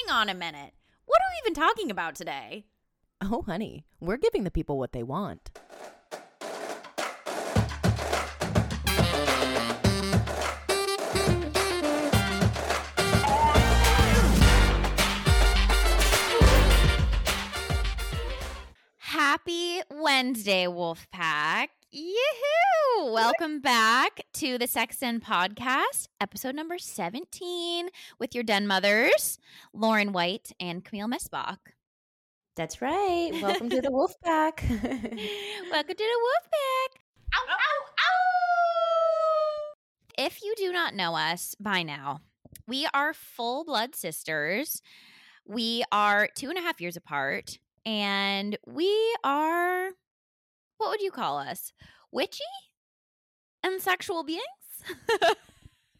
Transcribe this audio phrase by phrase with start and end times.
[0.00, 0.72] hang on a minute.
[1.06, 2.64] What are we even talking about today?
[3.20, 5.50] Oh, honey, we're giving the people what they want.
[18.98, 21.68] Happy Wednesday, Wolfpack.
[21.92, 23.12] Yoo-hoo!
[23.12, 27.88] Welcome back to the Sex Den Podcast, episode number 17
[28.20, 29.40] with your den mothers,
[29.72, 31.56] Lauren White and Camille Messbach.
[32.54, 33.32] That's right.
[33.42, 34.62] Welcome to the Wolf Pack.
[34.70, 37.00] Welcome to the Wolfpack.
[37.34, 39.72] Ow, ow, ow!
[40.16, 42.20] If you do not know us by now,
[42.68, 44.80] we are full blood sisters.
[45.44, 49.90] We are two and a half years apart, and we are
[50.80, 51.72] what would you call us?
[52.10, 52.42] Witchy
[53.62, 54.42] and sexual beings?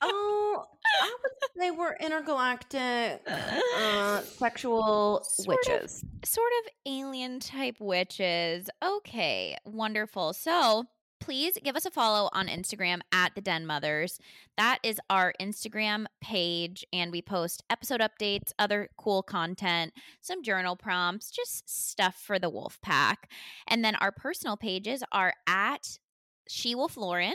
[0.01, 0.65] oh,
[1.03, 5.73] I would say we're intergalactic uh, sexual Sort of.
[5.83, 6.05] witches.
[6.25, 8.71] sort of alien type witches.
[8.83, 10.33] Okay, wonderful.
[10.33, 10.85] So
[11.21, 14.19] please give us a follow on Instagram at the Den Mothers.
[14.57, 20.77] That is our Instagram page, and we post episode updates, other cool content, some journal
[20.77, 23.31] prompts, just stuff for the Wolf Pack.
[23.69, 25.99] And then our personal pages are at
[26.49, 27.35] She Wolf Lauren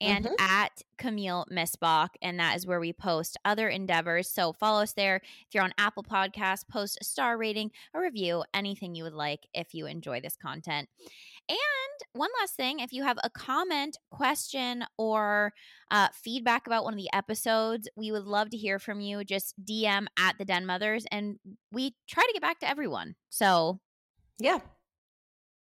[0.00, 0.40] and Mhm.
[0.40, 4.30] at Camille Missbach, and that is where we post other endeavors.
[4.30, 5.16] So follow us there.
[5.16, 9.46] If you're on Apple Podcasts, post a star rating, a review, anything you would like
[9.54, 10.90] if you enjoy this content.
[11.48, 11.58] And
[12.12, 15.52] one last thing if you have a comment, question, or
[15.90, 19.22] uh, feedback about one of the episodes, we would love to hear from you.
[19.24, 21.38] Just DM at the Den Mothers, and
[21.70, 23.14] we try to get back to everyone.
[23.30, 23.80] So
[24.38, 24.58] Yeah.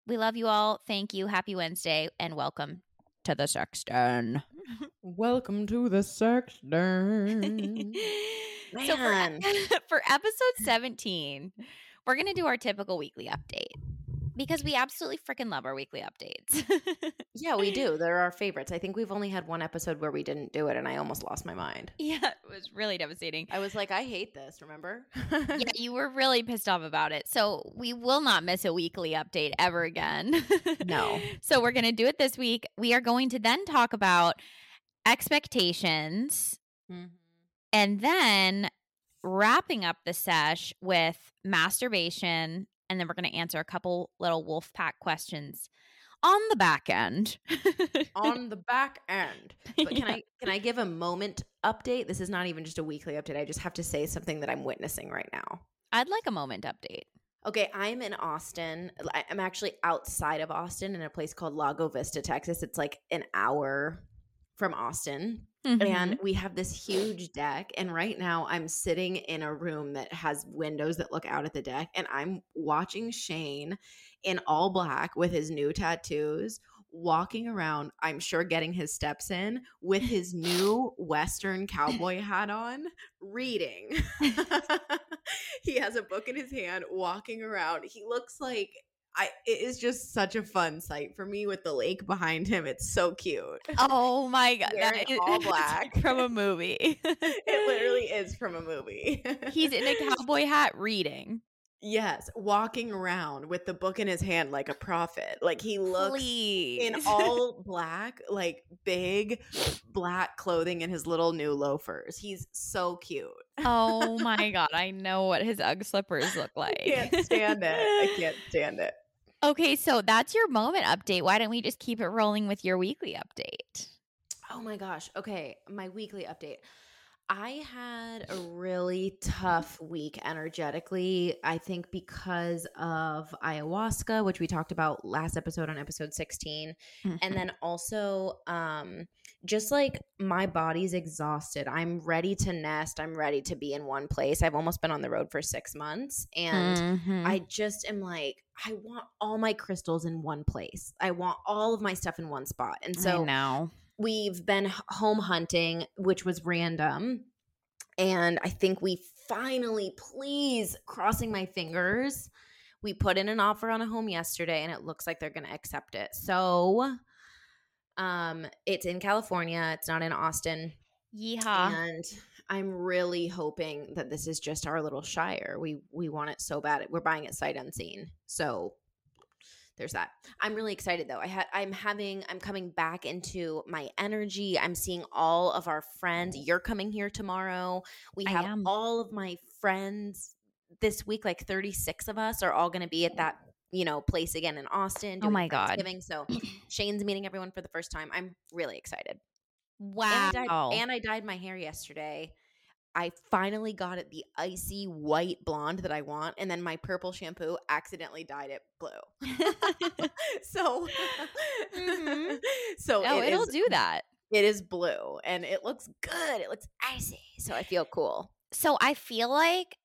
[0.08, 0.82] we love you all.
[0.88, 1.28] Thank you.
[1.28, 2.82] Happy Wednesday, and welcome
[3.26, 4.44] to the Sex Den.
[5.04, 7.94] Welcome to the Sex Den.
[8.88, 9.40] so for,
[9.90, 11.52] for episode 17,
[12.08, 13.68] we're going to do our typical weekly update
[14.36, 16.64] because we absolutely freaking love our weekly updates.
[17.34, 17.98] yeah, we do.
[17.98, 18.72] They're our favorites.
[18.72, 21.24] I think we've only had one episode where we didn't do it, and I almost
[21.24, 21.92] lost my mind.
[21.98, 23.48] yeah, it was really devastating.
[23.52, 25.06] I was like, I hate this, remember?
[25.32, 27.28] Yeah, you were really pissed off about it.
[27.28, 30.44] So we will not miss a weekly update ever again.
[30.86, 31.20] No.
[31.42, 32.66] So we're going to do it this week.
[32.78, 34.36] We are going to then talk about
[35.06, 36.60] expectations
[36.92, 37.10] Mhm.
[37.74, 38.70] and then
[39.24, 44.44] wrapping up the sesh with masturbation and then we're going to answer a couple little
[44.46, 45.70] wolf pack questions
[46.24, 47.38] on the back end
[48.16, 49.54] On the back end.
[49.78, 50.08] But can Yeah.
[50.08, 52.08] I can I give a moment update?
[52.08, 53.38] This is not even just a weekly update.
[53.38, 55.62] I just have to say something that I'm witnessing right now.
[55.92, 57.04] i'd like a moment update
[57.48, 58.92] Okay, I'm in Austin.
[59.30, 62.64] I'm actually outside of Austin in a place called Lago Vista, Texas.
[62.64, 64.02] It's like an hour
[64.58, 65.46] from Austin.
[65.66, 65.82] Mm-hmm.
[65.82, 67.72] And we have this huge deck.
[67.78, 71.54] And right now, I'm sitting in a room that has windows that look out at
[71.54, 71.90] the deck.
[71.96, 73.78] And I'm watching Shane
[74.24, 76.60] in all black with his new tattoos
[76.96, 82.86] walking around, I'm sure getting his steps in with his new Western cowboy hat on,
[83.22, 83.90] reading.
[85.64, 87.84] he has a book in his hand, walking around.
[87.86, 88.70] He looks like.
[89.18, 92.66] I, it is just such a fun sight for me with the lake behind him.
[92.66, 93.46] It's so cute.
[93.78, 96.00] oh my god that is all black.
[96.02, 99.24] from a movie it literally is from a movie.
[99.52, 101.42] he's in a cowboy hat reading
[101.86, 105.38] yes, walking around with the book in his hand like a prophet.
[105.42, 106.80] Like he looks Please.
[106.82, 109.40] in all black, like big
[109.92, 112.18] black clothing and his little new loafers.
[112.18, 113.30] He's so cute.
[113.60, 116.82] oh my god, I know what his Ugg slippers look like.
[116.82, 117.76] I can't stand it.
[117.76, 118.94] I can't stand it.
[119.46, 121.22] Okay, so that's your moment update.
[121.22, 123.90] Why don't we just keep it rolling with your weekly update?
[124.50, 125.10] Oh my gosh.
[125.16, 126.58] Okay, my weekly update.
[127.30, 131.36] I had a really tough week energetically.
[131.44, 136.74] I think because of ayahuasca, which we talked about last episode on episode 16,
[137.04, 139.06] and then also um
[139.44, 141.68] just like my body's exhausted.
[141.68, 143.00] I'm ready to nest.
[143.00, 144.42] I'm ready to be in one place.
[144.42, 147.28] I've almost been on the road for 6 months and Mhm.
[147.28, 150.94] I just am like I want all my crystals in one place.
[151.00, 152.78] I want all of my stuff in one spot.
[152.84, 153.72] And so I know.
[153.98, 157.26] we've been home hunting, which was random.
[157.98, 162.30] And I think we finally, please, crossing my fingers,
[162.82, 165.48] we put in an offer on a home yesterday and it looks like they're going
[165.48, 166.14] to accept it.
[166.14, 166.98] So
[167.98, 170.74] um it's in California, it's not in Austin.
[171.18, 171.74] Yeehaw.
[171.74, 172.04] And
[172.50, 175.58] I'm really hoping that this is just our little shire.
[175.60, 176.86] We we want it so bad.
[176.90, 178.12] We're buying it sight unseen.
[178.28, 178.74] So
[179.78, 180.10] there's that.
[180.40, 181.20] I'm really excited though.
[181.20, 184.58] I had I'm having I'm coming back into my energy.
[184.58, 186.38] I'm seeing all of our friends.
[186.38, 187.84] You're coming here tomorrow.
[188.16, 190.36] We have all of my friends
[190.82, 193.18] this week like 36 of us are all going to be at oh.
[193.18, 193.38] that,
[193.72, 195.82] you know, place again in Austin Oh my God.
[196.00, 196.26] So
[196.70, 198.10] Shane's meeting everyone for the first time.
[198.14, 199.20] I'm really excited.
[199.94, 200.30] Wow.
[200.34, 202.32] And I, dyed, and I dyed my hair yesterday.
[202.98, 207.12] I finally got it the icy white blonde that I want, and then my purple
[207.12, 208.90] shampoo accidentally dyed it blue.
[210.44, 210.88] so,
[211.78, 212.40] Mhm.
[212.78, 214.02] so oh, it it'll is- do that.
[214.32, 216.42] It is blue, and it looks good.
[216.42, 218.32] It looks icy, so I feel cool.
[218.52, 219.78] So I feel like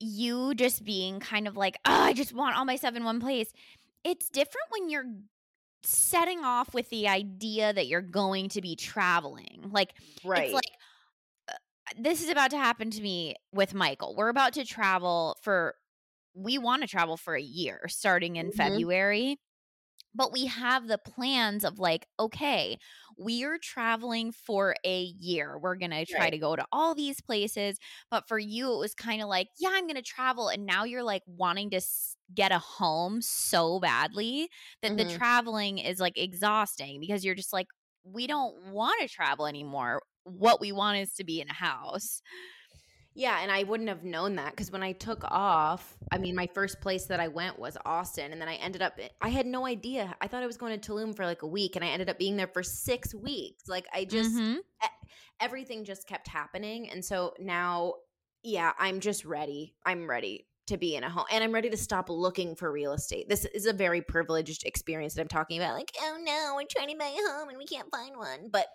[0.00, 3.20] you just being kind of like, oh, I just want all my stuff in one
[3.20, 3.52] place.
[4.02, 5.04] It's different when you're
[5.84, 9.68] setting off with the idea that you're going to be traveling.
[9.70, 10.44] Like, Right?
[10.44, 10.64] it's like,
[11.48, 11.54] uh,
[11.98, 14.14] this is about to happen to me with Michael.
[14.16, 15.76] We're about to travel for,
[16.34, 18.52] we want to travel for a year starting in Mhm.
[18.52, 19.38] February.
[20.14, 22.78] But we have the plans of like, okay,
[23.18, 25.58] we are traveling for a year.
[25.58, 26.30] We're going to try Right.
[26.30, 27.78] to go to all these places.
[28.10, 30.48] But for you, it was kind of like, yeah, I'm going to travel.
[30.48, 34.48] And now you're like wanting to s- get a home so badly
[34.82, 35.16] that the Mhm.
[35.16, 37.66] traveling is like exhausting because you're just like,
[38.04, 40.02] we don't want to travel anymore.
[40.24, 42.20] What we want is to be in a house.
[43.14, 46.46] Yeah, and I wouldn't have known that because when I took off, I mean, my
[46.48, 49.00] first place that I went was Austin, and then I ended up.
[49.22, 50.14] I had no idea.
[50.20, 52.18] I thought I was going to Tulum for like a week, and I ended up
[52.18, 53.68] being there for six weeks.
[53.68, 54.58] Like I just Mhm.
[54.84, 55.08] e-
[55.40, 57.94] everything just kept happening, and so now,
[58.42, 59.76] yeah, I'm just ready.
[59.86, 62.92] I'm ready to be in a home, and I'm ready to stop looking for real
[62.92, 63.28] estate.
[63.28, 65.74] This is a very privileged experience that I'm talking about.
[65.74, 68.66] Like, oh no, we're trying to buy a home and we can't find one, but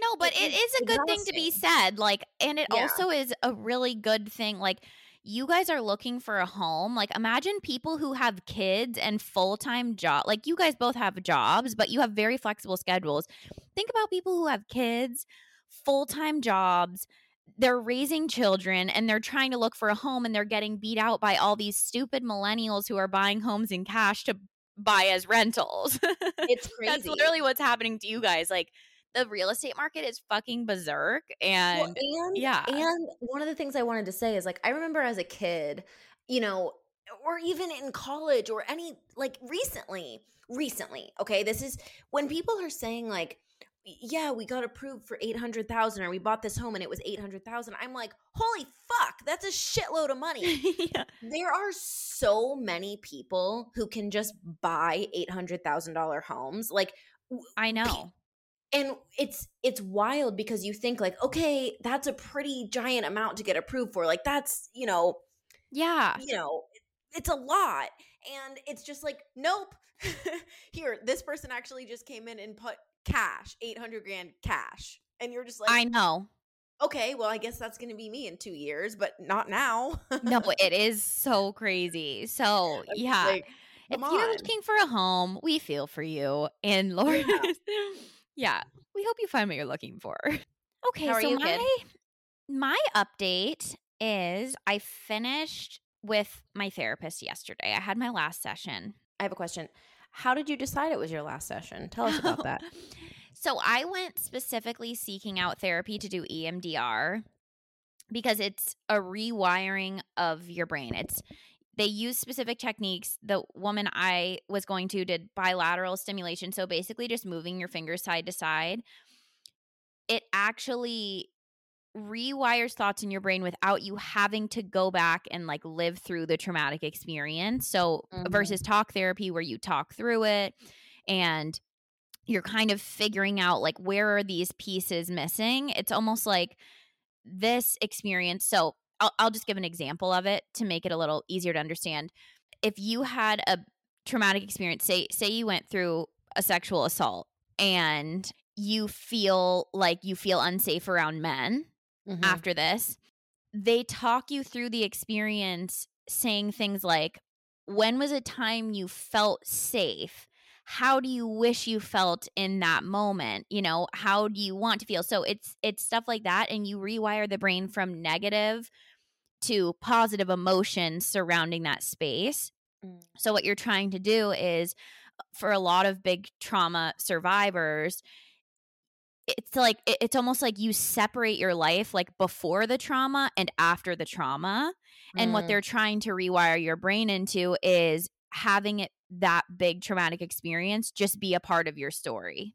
[0.00, 1.98] No, but It it is a good thing to be said.
[1.98, 2.82] Like, and it Yeah.
[2.82, 4.58] also is a really good thing.
[4.58, 4.78] Like,
[5.24, 6.94] you guys are looking for a home.
[6.94, 10.24] Like, imagine people who have kids and full time job.
[10.26, 13.26] Like, you guys both have jobs, but you have very flexible schedules.
[13.74, 15.26] Think about people who have kids,
[15.68, 17.06] full time jobs.
[17.56, 20.98] They're raising children and they're trying to look for a home and they're getting beat
[20.98, 24.36] out by all these stupid millennials who are buying homes in cash to
[24.76, 25.98] buy as rentals.
[26.02, 26.90] it's crazy.
[26.92, 28.50] That's literally what's happening to you guys.
[28.50, 28.70] Like
[29.14, 32.64] the real estate market is fucking berserk and Well, and yeah.
[32.68, 35.24] and one of the things I wanted to say is like I remember as a
[35.24, 35.84] kid,
[36.28, 36.72] you know,
[37.24, 41.10] or even in college or any like recently, recently.
[41.20, 41.78] Okay, this is
[42.10, 43.38] when people are saying like
[43.84, 47.74] yeah, we got approved for 800,000 or we bought this home and it was 800,000.
[47.80, 50.60] I'm like, "Holy fuck, that's a shitload of money."
[50.94, 51.04] yeah.
[51.22, 56.70] there are so many people who can just buy $800,000 homes.
[56.70, 56.92] Like
[57.56, 58.12] I know.
[58.72, 63.42] and it's it's wild because you think like okay that's a pretty giant amount to
[63.42, 65.18] get approved for like that's you know
[65.70, 66.16] Yeah.
[66.20, 66.64] you know
[67.12, 67.88] it's a lot
[68.46, 69.74] and it's just like nope
[70.72, 72.76] here this person actually just came in and put
[73.08, 76.28] cash 800 grand cash and you're just like I know.
[76.82, 80.40] okay well i guess that's gonna be me in two years but not now No,
[80.58, 82.26] it is so crazy.
[82.26, 83.26] So yeah.
[83.26, 83.46] like,
[83.90, 86.48] if you're looking for a home, we feel for you.
[86.62, 87.24] And Lord
[88.36, 88.62] yeah.
[88.94, 90.16] We hope you find what you're looking for.
[90.90, 91.86] Okay, so you, my kid?
[92.48, 97.74] my update is I finished with my therapist yesterday.
[97.76, 98.94] I had my last session.
[99.18, 99.68] i have a question
[100.10, 102.62] how did you decide it was your last session tell us about that
[103.40, 107.22] So I went specifically seeking out therapy to do EMDR
[108.10, 110.94] because it's a rewiring of your brain.
[110.94, 111.22] It's
[111.76, 113.16] they use specific techniques.
[113.22, 118.02] The woman I was going to did bilateral stimulation, so basically just moving your fingers
[118.02, 118.80] side to side.
[120.08, 121.28] It actually
[121.98, 126.26] rewires thoughts in your brain without you having to go back and like live through
[126.26, 127.66] the traumatic experience.
[127.68, 128.30] So Mhm.
[128.30, 130.54] versus talk therapy where you talk through it
[131.06, 131.58] and
[132.26, 135.70] you're kind of figuring out like where are these pieces missing.
[135.70, 136.56] It's almost like
[137.24, 138.44] this experience.
[138.46, 141.52] So I'll, I'll just give an example of it to make it a little easier
[141.52, 142.12] to understand.
[142.62, 143.58] If you had a
[144.04, 147.28] traumatic experience, say say you went through a sexual assault
[147.58, 151.64] and you feel like you feel unsafe around men
[152.08, 152.42] Mhm.
[152.42, 152.98] after this,
[153.52, 157.20] they talk you through the experience saying things like,
[157.66, 160.26] when was a time you felt safe?
[160.64, 163.46] How do you wish you felt in that moment?
[163.50, 165.02] You know, how do you want to feel?
[165.02, 168.70] So it's it's stuff like that and you rewire the brain from negative
[169.42, 172.52] to positive emotions surrounding that space.
[172.84, 173.02] Mm.
[173.16, 174.74] So what you're trying to do is
[175.34, 178.02] for a lot of big trauma survivors,
[179.36, 183.94] it's like it's almost like you separate your life like before the trauma and after
[183.94, 184.72] the trauma
[185.16, 185.48] and what Mm.
[185.48, 191.20] they're trying to rewire your brain into is having it that big traumatic experience just
[191.20, 192.54] be a part of your story.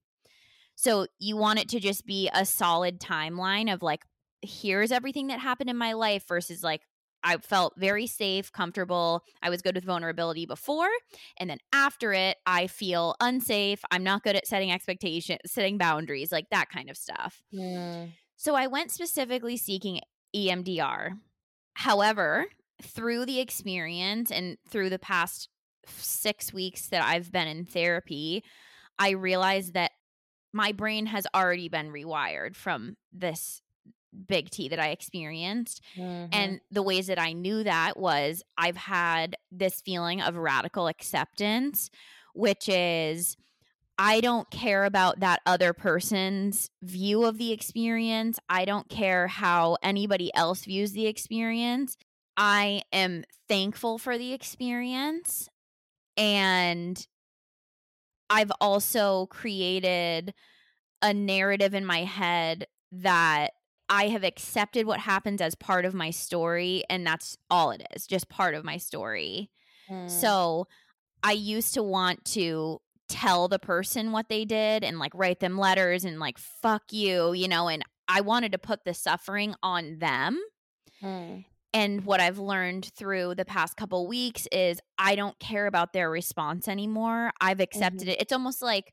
[0.76, 4.04] So you want it to just be a solid timeline of like,
[4.42, 6.82] here's everything that happened in my life versus like,
[7.24, 9.24] I felt very safe, comfortable.
[9.42, 10.90] I was good with vulnerability before.
[11.38, 13.82] And then after it, I feel unsafe.
[13.92, 17.42] I'm not good at setting expectations, setting boundaries, like that kind of stuff.
[17.54, 18.12] Mm.
[18.36, 20.02] So I went specifically seeking
[20.36, 21.12] EMDR.
[21.76, 22.48] However,
[22.82, 25.50] through the experience and through the past
[25.88, 28.44] six weeks that I've been in therapy,
[29.00, 29.92] I realized that
[30.54, 33.62] my brain has already been rewired from this
[34.28, 35.82] big T that I experienced.
[35.96, 36.30] Mhm.
[36.32, 41.90] And the ways that I knew that was I've had this feeling of radical acceptance,
[42.34, 43.36] which is
[43.98, 48.40] I don't care about that other person's view of the experience.
[48.50, 51.96] I don't care how anybody else views the experience.
[52.36, 55.48] I am thankful for the experience.
[56.18, 57.06] And
[58.30, 60.34] I've also created
[61.04, 63.54] a narrative in my head that
[63.94, 68.08] I have accepted what happens as part of my story, and that's all it is,
[68.08, 69.52] just part of my story.
[69.88, 70.10] Mm.
[70.10, 70.68] So
[71.22, 75.60] I used to want to tell the person what they did and like write them
[75.60, 80.00] letters and like, fuck you, you know, and I wanted to put the suffering on
[80.00, 80.40] them.
[81.04, 81.46] Mm.
[81.72, 86.10] And what I've learned through the past couple weeks is I don't care about their
[86.10, 87.32] response anymore.
[87.40, 88.20] I've accepted it.
[88.20, 88.92] It's almost like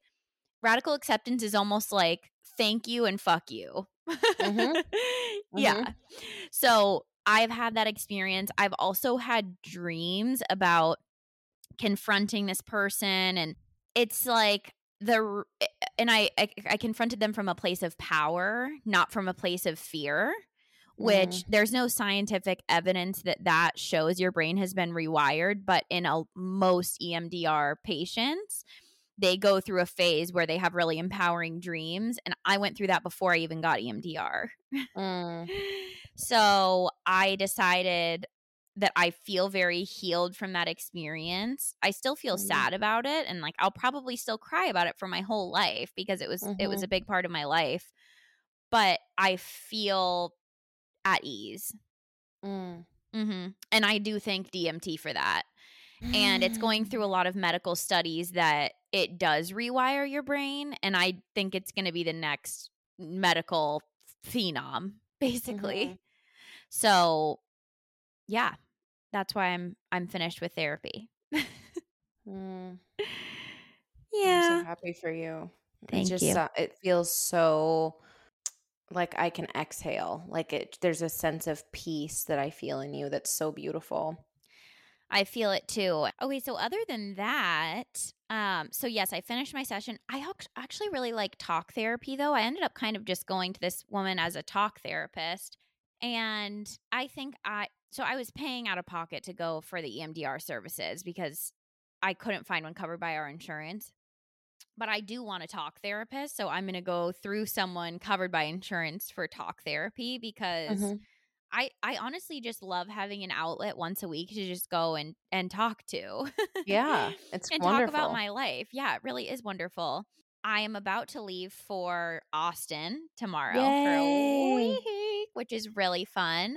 [0.62, 3.87] radical acceptance is almost like thank you and fuck you.
[4.09, 4.83] Mhm.
[5.57, 5.92] yeah.
[6.50, 8.50] So I've had that experience.
[8.59, 10.99] I've also had dreams about
[11.78, 13.57] confronting this person and
[13.95, 15.66] it's like the eh,
[15.99, 19.66] and I, I I confronted them from a place of power, not from a place
[19.66, 20.33] of fear
[21.00, 21.50] which mm-hmm.
[21.50, 26.23] there's no scientific evidence that that shows your brain has been rewired but in a,
[26.37, 28.64] most EMDR patients
[29.21, 32.89] they go through a phase where they have really empowering dreams and I went through
[32.89, 34.50] that before I even got EMDR
[34.97, 35.50] Mm.
[36.17, 38.27] so I decided
[38.77, 41.75] that I feel very healed from that experience.
[41.83, 42.39] I still feel Mhm.
[42.39, 45.93] sad about it and like I'll probably still cry about it for my whole life
[45.97, 46.85] because it was it was Mhm.
[46.85, 47.93] a big part of my life.
[48.71, 50.35] But I feel
[51.05, 51.75] at ease.
[52.45, 52.85] Mm.
[53.12, 55.43] hmm And I do thank DMT for that.
[56.02, 60.75] And it's going through a lot of medical studies that it does rewire your brain.
[60.83, 63.83] And I think it's going to be the next medical
[64.26, 65.87] phenom, basically.
[65.87, 65.99] Mhm.
[66.71, 67.40] So,
[68.28, 68.54] yeah,
[69.12, 71.11] that's why I'm I'm finished with therapy.
[72.28, 72.78] Mm.
[72.99, 73.07] I'm
[74.12, 74.61] yeah.
[74.61, 75.50] so happy for you.
[75.88, 76.35] Thank it just you.
[76.35, 77.97] so- it feels so
[78.90, 80.25] like I can exhale.
[80.28, 84.26] Like it there's a sense of peace that I feel in you that's so beautiful.
[85.11, 86.07] I feel it too.
[86.23, 89.99] Okay, so other than that, um, so yes, I finished my session.
[90.09, 90.25] I
[90.57, 92.33] actually really like talk therapy though.
[92.35, 95.57] I ended up kind of just going to this woman as a talk therapist.
[96.00, 99.99] And I think I so I was paying out of pocket to go for the
[99.99, 101.52] EMDR services because
[102.02, 103.93] I couldn't find one covered by our insurance.
[104.76, 108.33] But I do want a talk therapist, so I'm going to go through someone covered
[108.33, 111.07] by insurance for talk therapy because Mhm.
[111.52, 115.14] I I honestly just love having an outlet once a week to just go and
[115.33, 116.26] and talk to.
[116.66, 117.87] Yeah, it's and wonderful.
[117.87, 118.69] talk about my life.
[118.73, 120.07] Yeah, it really is wonderful.
[120.42, 126.57] I am about to leave for Austin tomorrow for a week, which is really fun.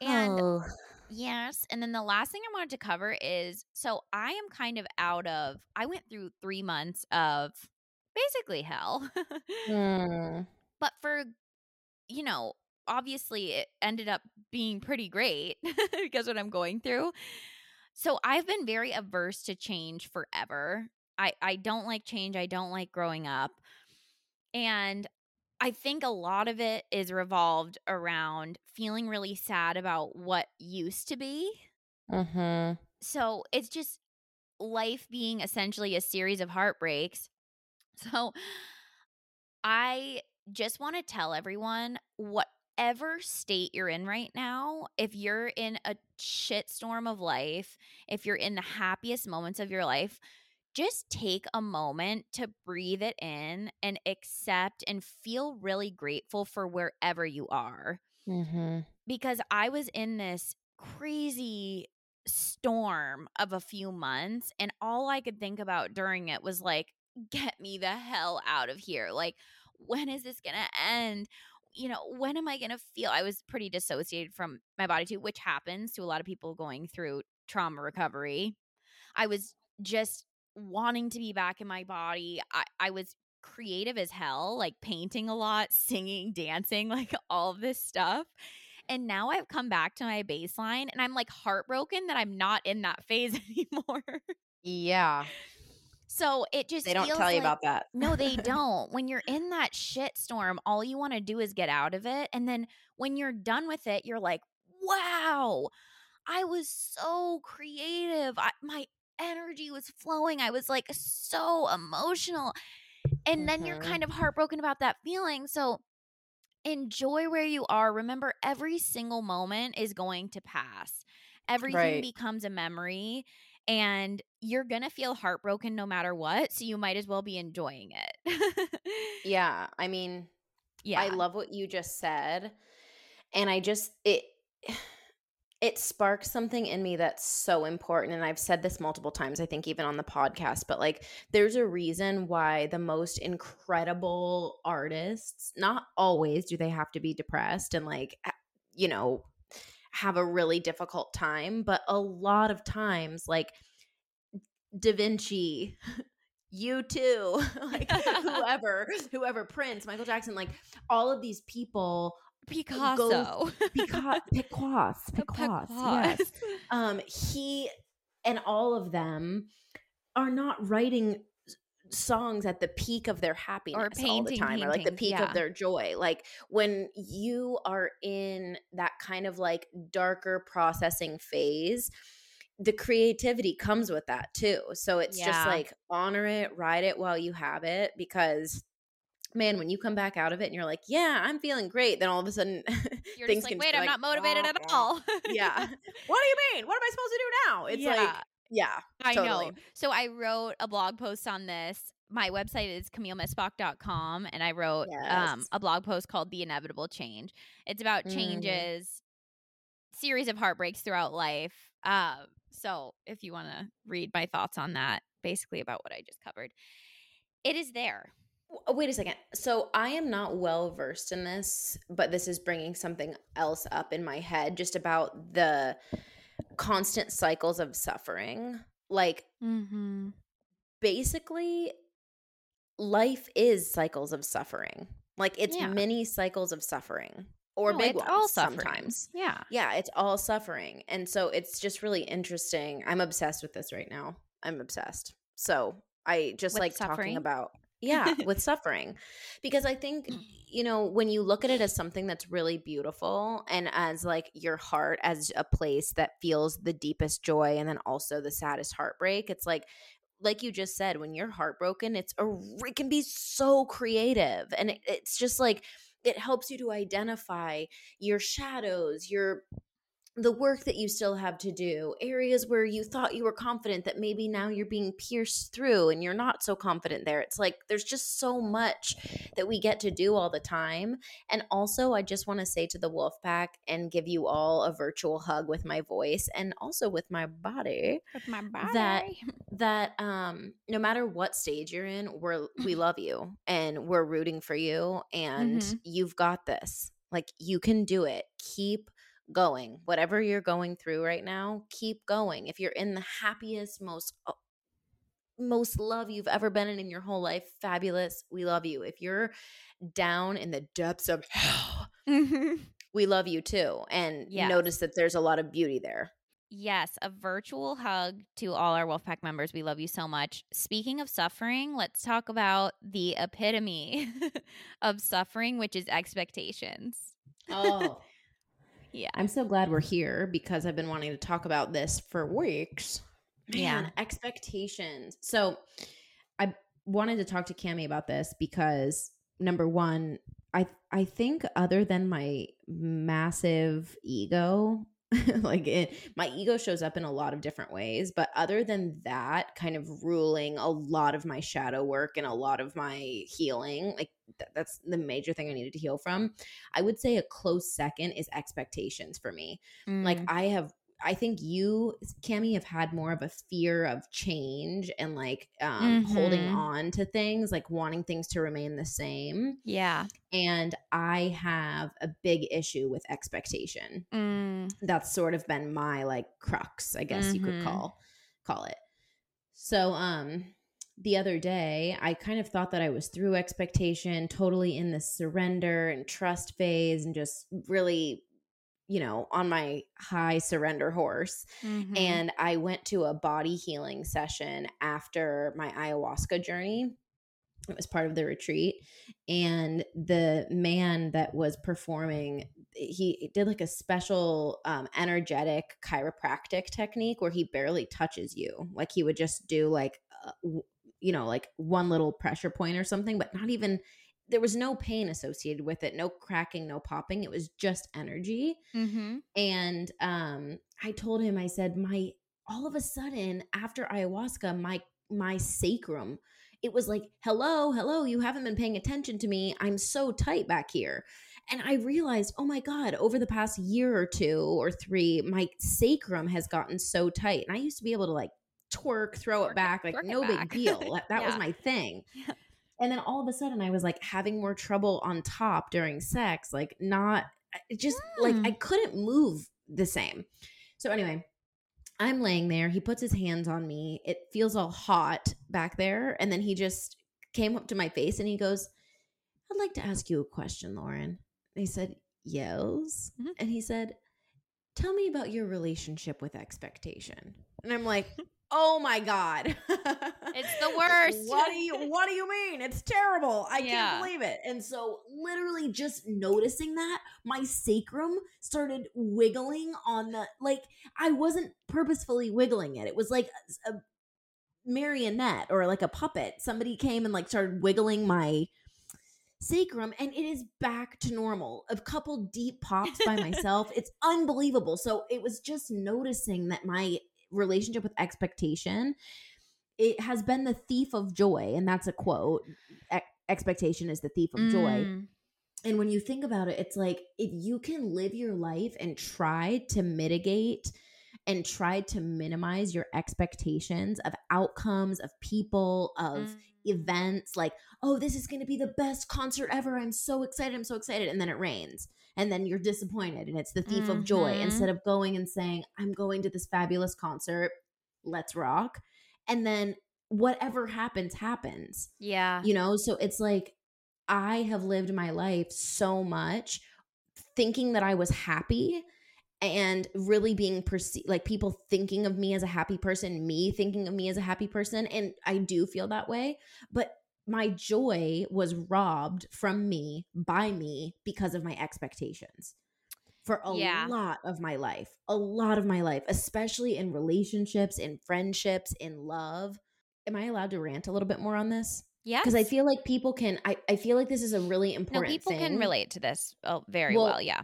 [0.00, 0.62] And oh.
[1.10, 4.78] yes, and then the last thing I wanted to cover is so I am kind
[4.78, 7.52] of out of I went through 3 months of
[8.14, 9.08] basically hell.
[9.68, 10.46] Mm.
[10.80, 11.24] but for
[12.08, 12.54] you know
[12.88, 15.58] obviously it ended up being pretty great
[16.02, 17.12] because what i'm going through
[17.94, 22.70] so i've been very averse to change forever i i don't like change i don't
[22.70, 23.52] like growing up
[24.54, 25.06] and
[25.60, 31.08] i think a lot of it is revolved around feeling really sad about what used
[31.08, 31.52] to be
[32.08, 32.78] Mhm.
[33.00, 33.98] so it's just
[34.60, 37.30] life being essentially a series of heartbreaks.
[37.96, 38.32] So
[39.64, 41.98] I just want to tell everyone
[42.78, 47.76] whatever state you're in right now, if you're in a shitstorm of life,
[48.08, 50.20] if you're in the happiest moments of your life,
[50.74, 56.66] just take a moment to breathe it in and accept and feel really grateful for
[56.68, 58.00] wherever you are.
[58.26, 58.86] Mhm.
[59.06, 61.86] because I was in this crazy
[62.26, 66.92] storm of a few months and all I could think about during it was like
[67.30, 69.10] get me the hell out of here.
[69.10, 69.36] Like
[69.78, 71.28] when is this going to end
[71.78, 75.04] you know when am I going to feel I was pretty dissociated from my body
[75.04, 78.54] too which happens to a lot of people going through trauma recovery
[79.16, 82.40] I was just wanting to be back in my body.
[82.52, 87.80] I, I was creative as hell, like painting a lot, singing, dancing, like all this
[87.80, 88.26] stuff.
[88.88, 92.64] And now I've come back to my baseline and I'm like heartbroken that I'm not
[92.64, 94.02] in that phase anymore.
[94.62, 95.24] Yeah.
[96.08, 97.86] So it just They don't tell you about that.
[97.94, 98.92] no, they don't.
[98.92, 102.06] When you're in that shit storm, all you want to do is get out of
[102.06, 102.28] it.
[102.32, 104.42] And then when you're done with it, you're like,
[104.82, 105.68] wow,
[106.28, 108.34] I was so creative.
[108.38, 108.86] I, my
[109.20, 110.40] energy was flowing.
[110.40, 112.52] I was like so emotional.
[113.26, 113.82] And then you're Mhm.
[113.82, 115.46] kind of heartbroken about that feeling.
[115.46, 115.80] So
[116.64, 117.92] enjoy where you are.
[117.92, 121.04] Remember, every single moment is going to pass,
[121.48, 122.02] everything Right.
[122.02, 123.24] becomes a memory.
[123.66, 126.52] And you're going to feel heartbroken no matter what.
[126.52, 128.68] So you might as well be enjoying it.
[129.24, 129.66] Yeah.
[129.78, 130.28] I mean,
[130.84, 131.00] yeah.
[131.00, 132.52] I love what you just said.
[133.34, 134.22] And I just it
[135.60, 139.46] it sparks something in me that's so important and I've said this multiple times I
[139.46, 145.52] think even on the podcast but like there's a reason why the most incredible artists
[145.56, 148.16] not always do they have to be depressed and like
[148.72, 149.24] you know
[149.90, 153.52] have a really difficult time but a lot of times like
[154.76, 155.78] Da Vinci
[156.50, 157.90] you too like
[158.22, 160.48] whoever whoever Prince Michael Jackson like
[160.88, 163.50] all of these people Picasso.
[163.74, 166.32] Picasso, Picasso, Picasso, yes.
[166.70, 167.68] Um, he
[168.24, 169.48] and all of them
[170.16, 171.22] are not writing
[171.90, 175.24] songs at the peak of their happiness all the painting or like the peak yeah.
[175.24, 181.90] of their joy like when you are in that kind of like darker processing phase
[182.58, 187.16] the creativity comes with that too so it's just like honor it ride it while
[187.16, 188.64] you have it because
[189.34, 192.00] man when you come back out of it and you're like yeah i'm feeling great
[192.00, 192.62] then all of a sudden
[193.16, 195.00] You're things just can like, wait, I'm not motivated "Wah, at all.
[195.28, 195.58] yeah
[196.06, 198.10] what do you mean what am i supposed to do now it's like
[198.50, 199.46] yeah I totally.
[199.46, 199.52] know.
[199.74, 201.92] So I wrote a blog post on this.
[202.10, 207.34] My website is camillemisbach.com and I wrote um, a blog post called The Inevitable Change.
[207.66, 208.14] It's about Mhm.
[208.14, 209.02] changes,
[209.92, 211.52] series of heartbreaks throughout life.
[211.84, 212.26] Um,
[212.60, 216.18] so if you want to read my thoughts on that, basically about what I just
[216.24, 216.50] covered,
[217.44, 218.12] it is there.
[218.68, 219.14] Wait a second.
[219.34, 223.92] So I am not well versed in this, but this is bringing something else up
[223.92, 225.76] in my head just about the
[226.56, 228.58] constant cycles of suffering.
[228.90, 230.08] Like Mm-hmm.
[230.80, 231.72] basically
[232.78, 234.88] life is cycles of suffering.
[235.16, 235.66] Like it's Yeah.
[235.68, 237.26] many cycles of suffering
[237.58, 238.60] or No, big it's ones all suffering.
[238.60, 239.08] sometimes.
[239.12, 239.38] Yeah.
[239.50, 240.84] Yeah, it's all suffering.
[240.86, 242.84] And so it's just really interesting.
[242.86, 244.16] I'm obsessed with this right now.
[244.44, 245.14] I'm obsessed.
[245.34, 245.74] So
[246.06, 246.96] I just With like suffering?
[246.96, 248.94] talking about, yeah, with suffering.
[249.42, 250.18] Because I think, mm.
[250.46, 254.30] you know, when you look at it as something that's really beautiful and as like
[254.34, 258.74] your heart as a place that feels the deepest joy and then also the saddest
[258.74, 259.64] heartbreak, it's like,
[260.20, 262.24] like you just said, when you're heartbroken, it's a
[262.66, 265.62] it can be so creative, and it, it's just like
[266.04, 267.64] it helps you to identify
[267.98, 269.42] your shadows, your
[270.20, 273.84] the work that you still have to do, areas where you thought you were confident
[273.84, 277.20] that maybe now you're being pierced through and you're not so confident there.
[277.20, 278.94] It's like there's just so much
[279.36, 280.96] that we get to do all the time.
[281.30, 284.64] And also, I just want to say to the wolf pack and give you all
[284.64, 288.72] a virtual hug with my voice and also with my body With my body.
[288.72, 289.04] That-
[289.52, 294.40] that um no matter what stage you're in we're we love you and we're rooting
[294.42, 295.80] for you and Mhm.
[295.84, 298.90] you've got this like you can do it keep
[299.32, 304.14] going whatever you're going through right now keep going if you're in the happiest most
[304.26, 304.32] uh,
[305.38, 309.00] most love you've ever been in in your whole life fabulous we love you if
[309.00, 309.30] you're
[309.94, 312.54] down in the depths of hell mm-hmm.
[312.92, 314.48] we love you too and Yes.
[314.48, 316.12] notice that there's a lot of beauty there
[316.50, 319.52] Yes, a virtual hug to all our Wolfpack members.
[319.52, 320.44] We love you so much.
[320.50, 324.10] Speaking of suffering, let's talk about the epitome
[324.82, 326.96] of suffering, which is expectations.
[327.50, 327.98] oh
[328.92, 329.10] Yeah.
[329.14, 333.02] I'm so glad we're here because I've been wanting to talk about this for weeks.
[333.48, 333.88] Yeah.
[333.96, 335.16] Expectations.
[335.20, 335.58] So
[336.38, 340.18] I wanted to talk to Cami about this because number one,
[340.54, 344.86] I I think other than my massive ego,
[345.36, 349.00] like it, my ego shows up in a lot of different ways, but other than
[349.04, 352.96] that, kind of ruling a lot of my shadow work and a lot of my
[353.26, 356.34] healing, like th- that's the major thing I needed to heal from.
[356.74, 359.60] I would say a close second is expectations for me.
[360.02, 364.10] Like Mm, I have I think you, Cami, have had more of a fear of
[364.10, 366.48] change and like um, holding Mhm.
[366.48, 369.58] on to things, like wanting things to remain the same.
[369.64, 370.08] yeah.
[370.32, 374.06] And I have a big issue with expectation.
[374.12, 377.58] Mm, That's sort of been my like crux, I guess you could Mhm.
[377.58, 378.00] call
[378.44, 378.76] call it.
[379.54, 380.54] So, um,
[380.96, 385.00] the other day, I kind of thought that I was through expectation, totally in the
[385.00, 388.24] surrender and trust phase, and just really,
[388.88, 391.44] you know, on my high surrender horse.
[391.62, 391.96] Mhm.
[391.96, 396.96] And I went to a body healing session after my ayahuasca journey.
[397.68, 398.76] It was part of the retreat.
[399.28, 407.20] And the man that was performing, he did like a special um, energetic chiropractic technique
[407.20, 408.70] where he barely touches you.
[408.72, 410.62] Like he would just do like, uh, w-
[411.00, 413.80] you know, like one little pressure point or something, but not even,
[414.28, 417.24] there was no pain associated with it, no cracking, no popping.
[417.24, 419.20] It was just energy Mhm.
[419.36, 422.10] and um i told him i said my
[422.46, 426.18] all of a sudden after ayahuasca my my sacrum
[426.62, 430.46] it was like hello hello you haven't been paying attention to me i'm so tight
[430.46, 431.04] back here
[431.50, 435.48] and i realized oh my god over the past year or two or three my
[435.58, 438.30] sacrum has gotten so tight and i used to be able to like
[438.74, 440.50] twerk throw it back like twerk no back.
[440.50, 442.34] big deal that, that was my thing Yeah.
[442.80, 446.00] And then all of a sudden i was like having more trouble on top during
[446.00, 447.24] sex like not
[447.76, 448.46] just like Hmm.
[448.46, 450.24] i couldn't move the same
[450.76, 451.24] so anyway
[451.98, 456.16] i'm laying there he puts his hands on me it feels all hot back there
[456.20, 456.96] and then he just
[457.32, 458.68] came up to my face and he goes
[459.50, 461.18] i'd like to ask you a question lauren
[461.54, 463.26] and he said yes Mhm.
[463.38, 463.94] and he said
[464.76, 468.06] tell me about your relationship with expectation and i'm like
[468.50, 469.56] oh my god.
[470.34, 471.18] It's the worst.
[471.28, 472.60] what do you what do you mean?
[472.60, 473.46] It's terrible.
[473.50, 473.64] I Yeah.
[473.72, 474.38] can't believe it.
[474.44, 480.62] And so literally just noticing that my sacrum started wiggling on the like
[480.98, 482.86] i wasn't purposefully wiggling it.
[482.86, 483.28] It was like
[483.66, 483.82] a, a
[484.66, 486.34] marionette or like a puppet.
[486.38, 488.44] Somebody came and like started wiggling my
[489.40, 491.64] sacrum and it is back to normal.
[491.70, 493.70] A couple deep pops by myself.
[493.74, 494.76] It's unbelievable.
[494.76, 496.98] So it was just noticing that my
[497.30, 498.94] relationship with expectation
[499.78, 502.42] it has been the thief of joy and that's a quote
[502.92, 505.06] E- expectation is the thief of joy Mm.
[505.64, 508.96] and when you think about it, it's like if you can live your life and
[508.96, 510.72] try to mitigate
[511.26, 516.36] and try to minimize your expectations of outcomes, of people, of Mm.
[516.64, 519.76] events, like, oh, this is going to be the best concert ever.
[519.78, 520.54] I'm so excited.
[520.54, 521.08] I'm so excited.
[521.08, 521.88] And then it rains.
[522.18, 523.28] And then you're disappointed.
[523.28, 524.34] And it's the thief of joy.
[524.34, 524.42] Mhm.
[524.42, 527.50] Instead of going and saying, I'm going to this fabulous concert,
[528.04, 528.82] let's rock.
[529.26, 529.76] And then
[530.08, 532.42] whatever happens, happens Yeah.
[532.42, 533.52] you know so it's like
[534.08, 536.62] i have lived my life so much
[537.36, 538.82] thinking that i was happy
[539.42, 543.86] and really being perceived like people thinking of me as a happy person me thinking
[543.86, 546.38] of me as a happy person and i do feel that way
[546.72, 546.90] but
[547.28, 552.54] my joy was robbed from me by me because of my expectations
[553.24, 553.86] for a Yeah.
[553.88, 558.96] lot of my life a lot of my life especially in relationships in friendships in
[558.96, 559.58] love
[560.06, 562.20] am i allowed to rant a little bit more on this Yeah.
[562.20, 563.38] because I feel like people can.
[563.44, 565.08] I, I feel like this is a really no, important.
[565.08, 567.20] people can relate to this oh, very Well, well.
[567.20, 567.42] Yeah.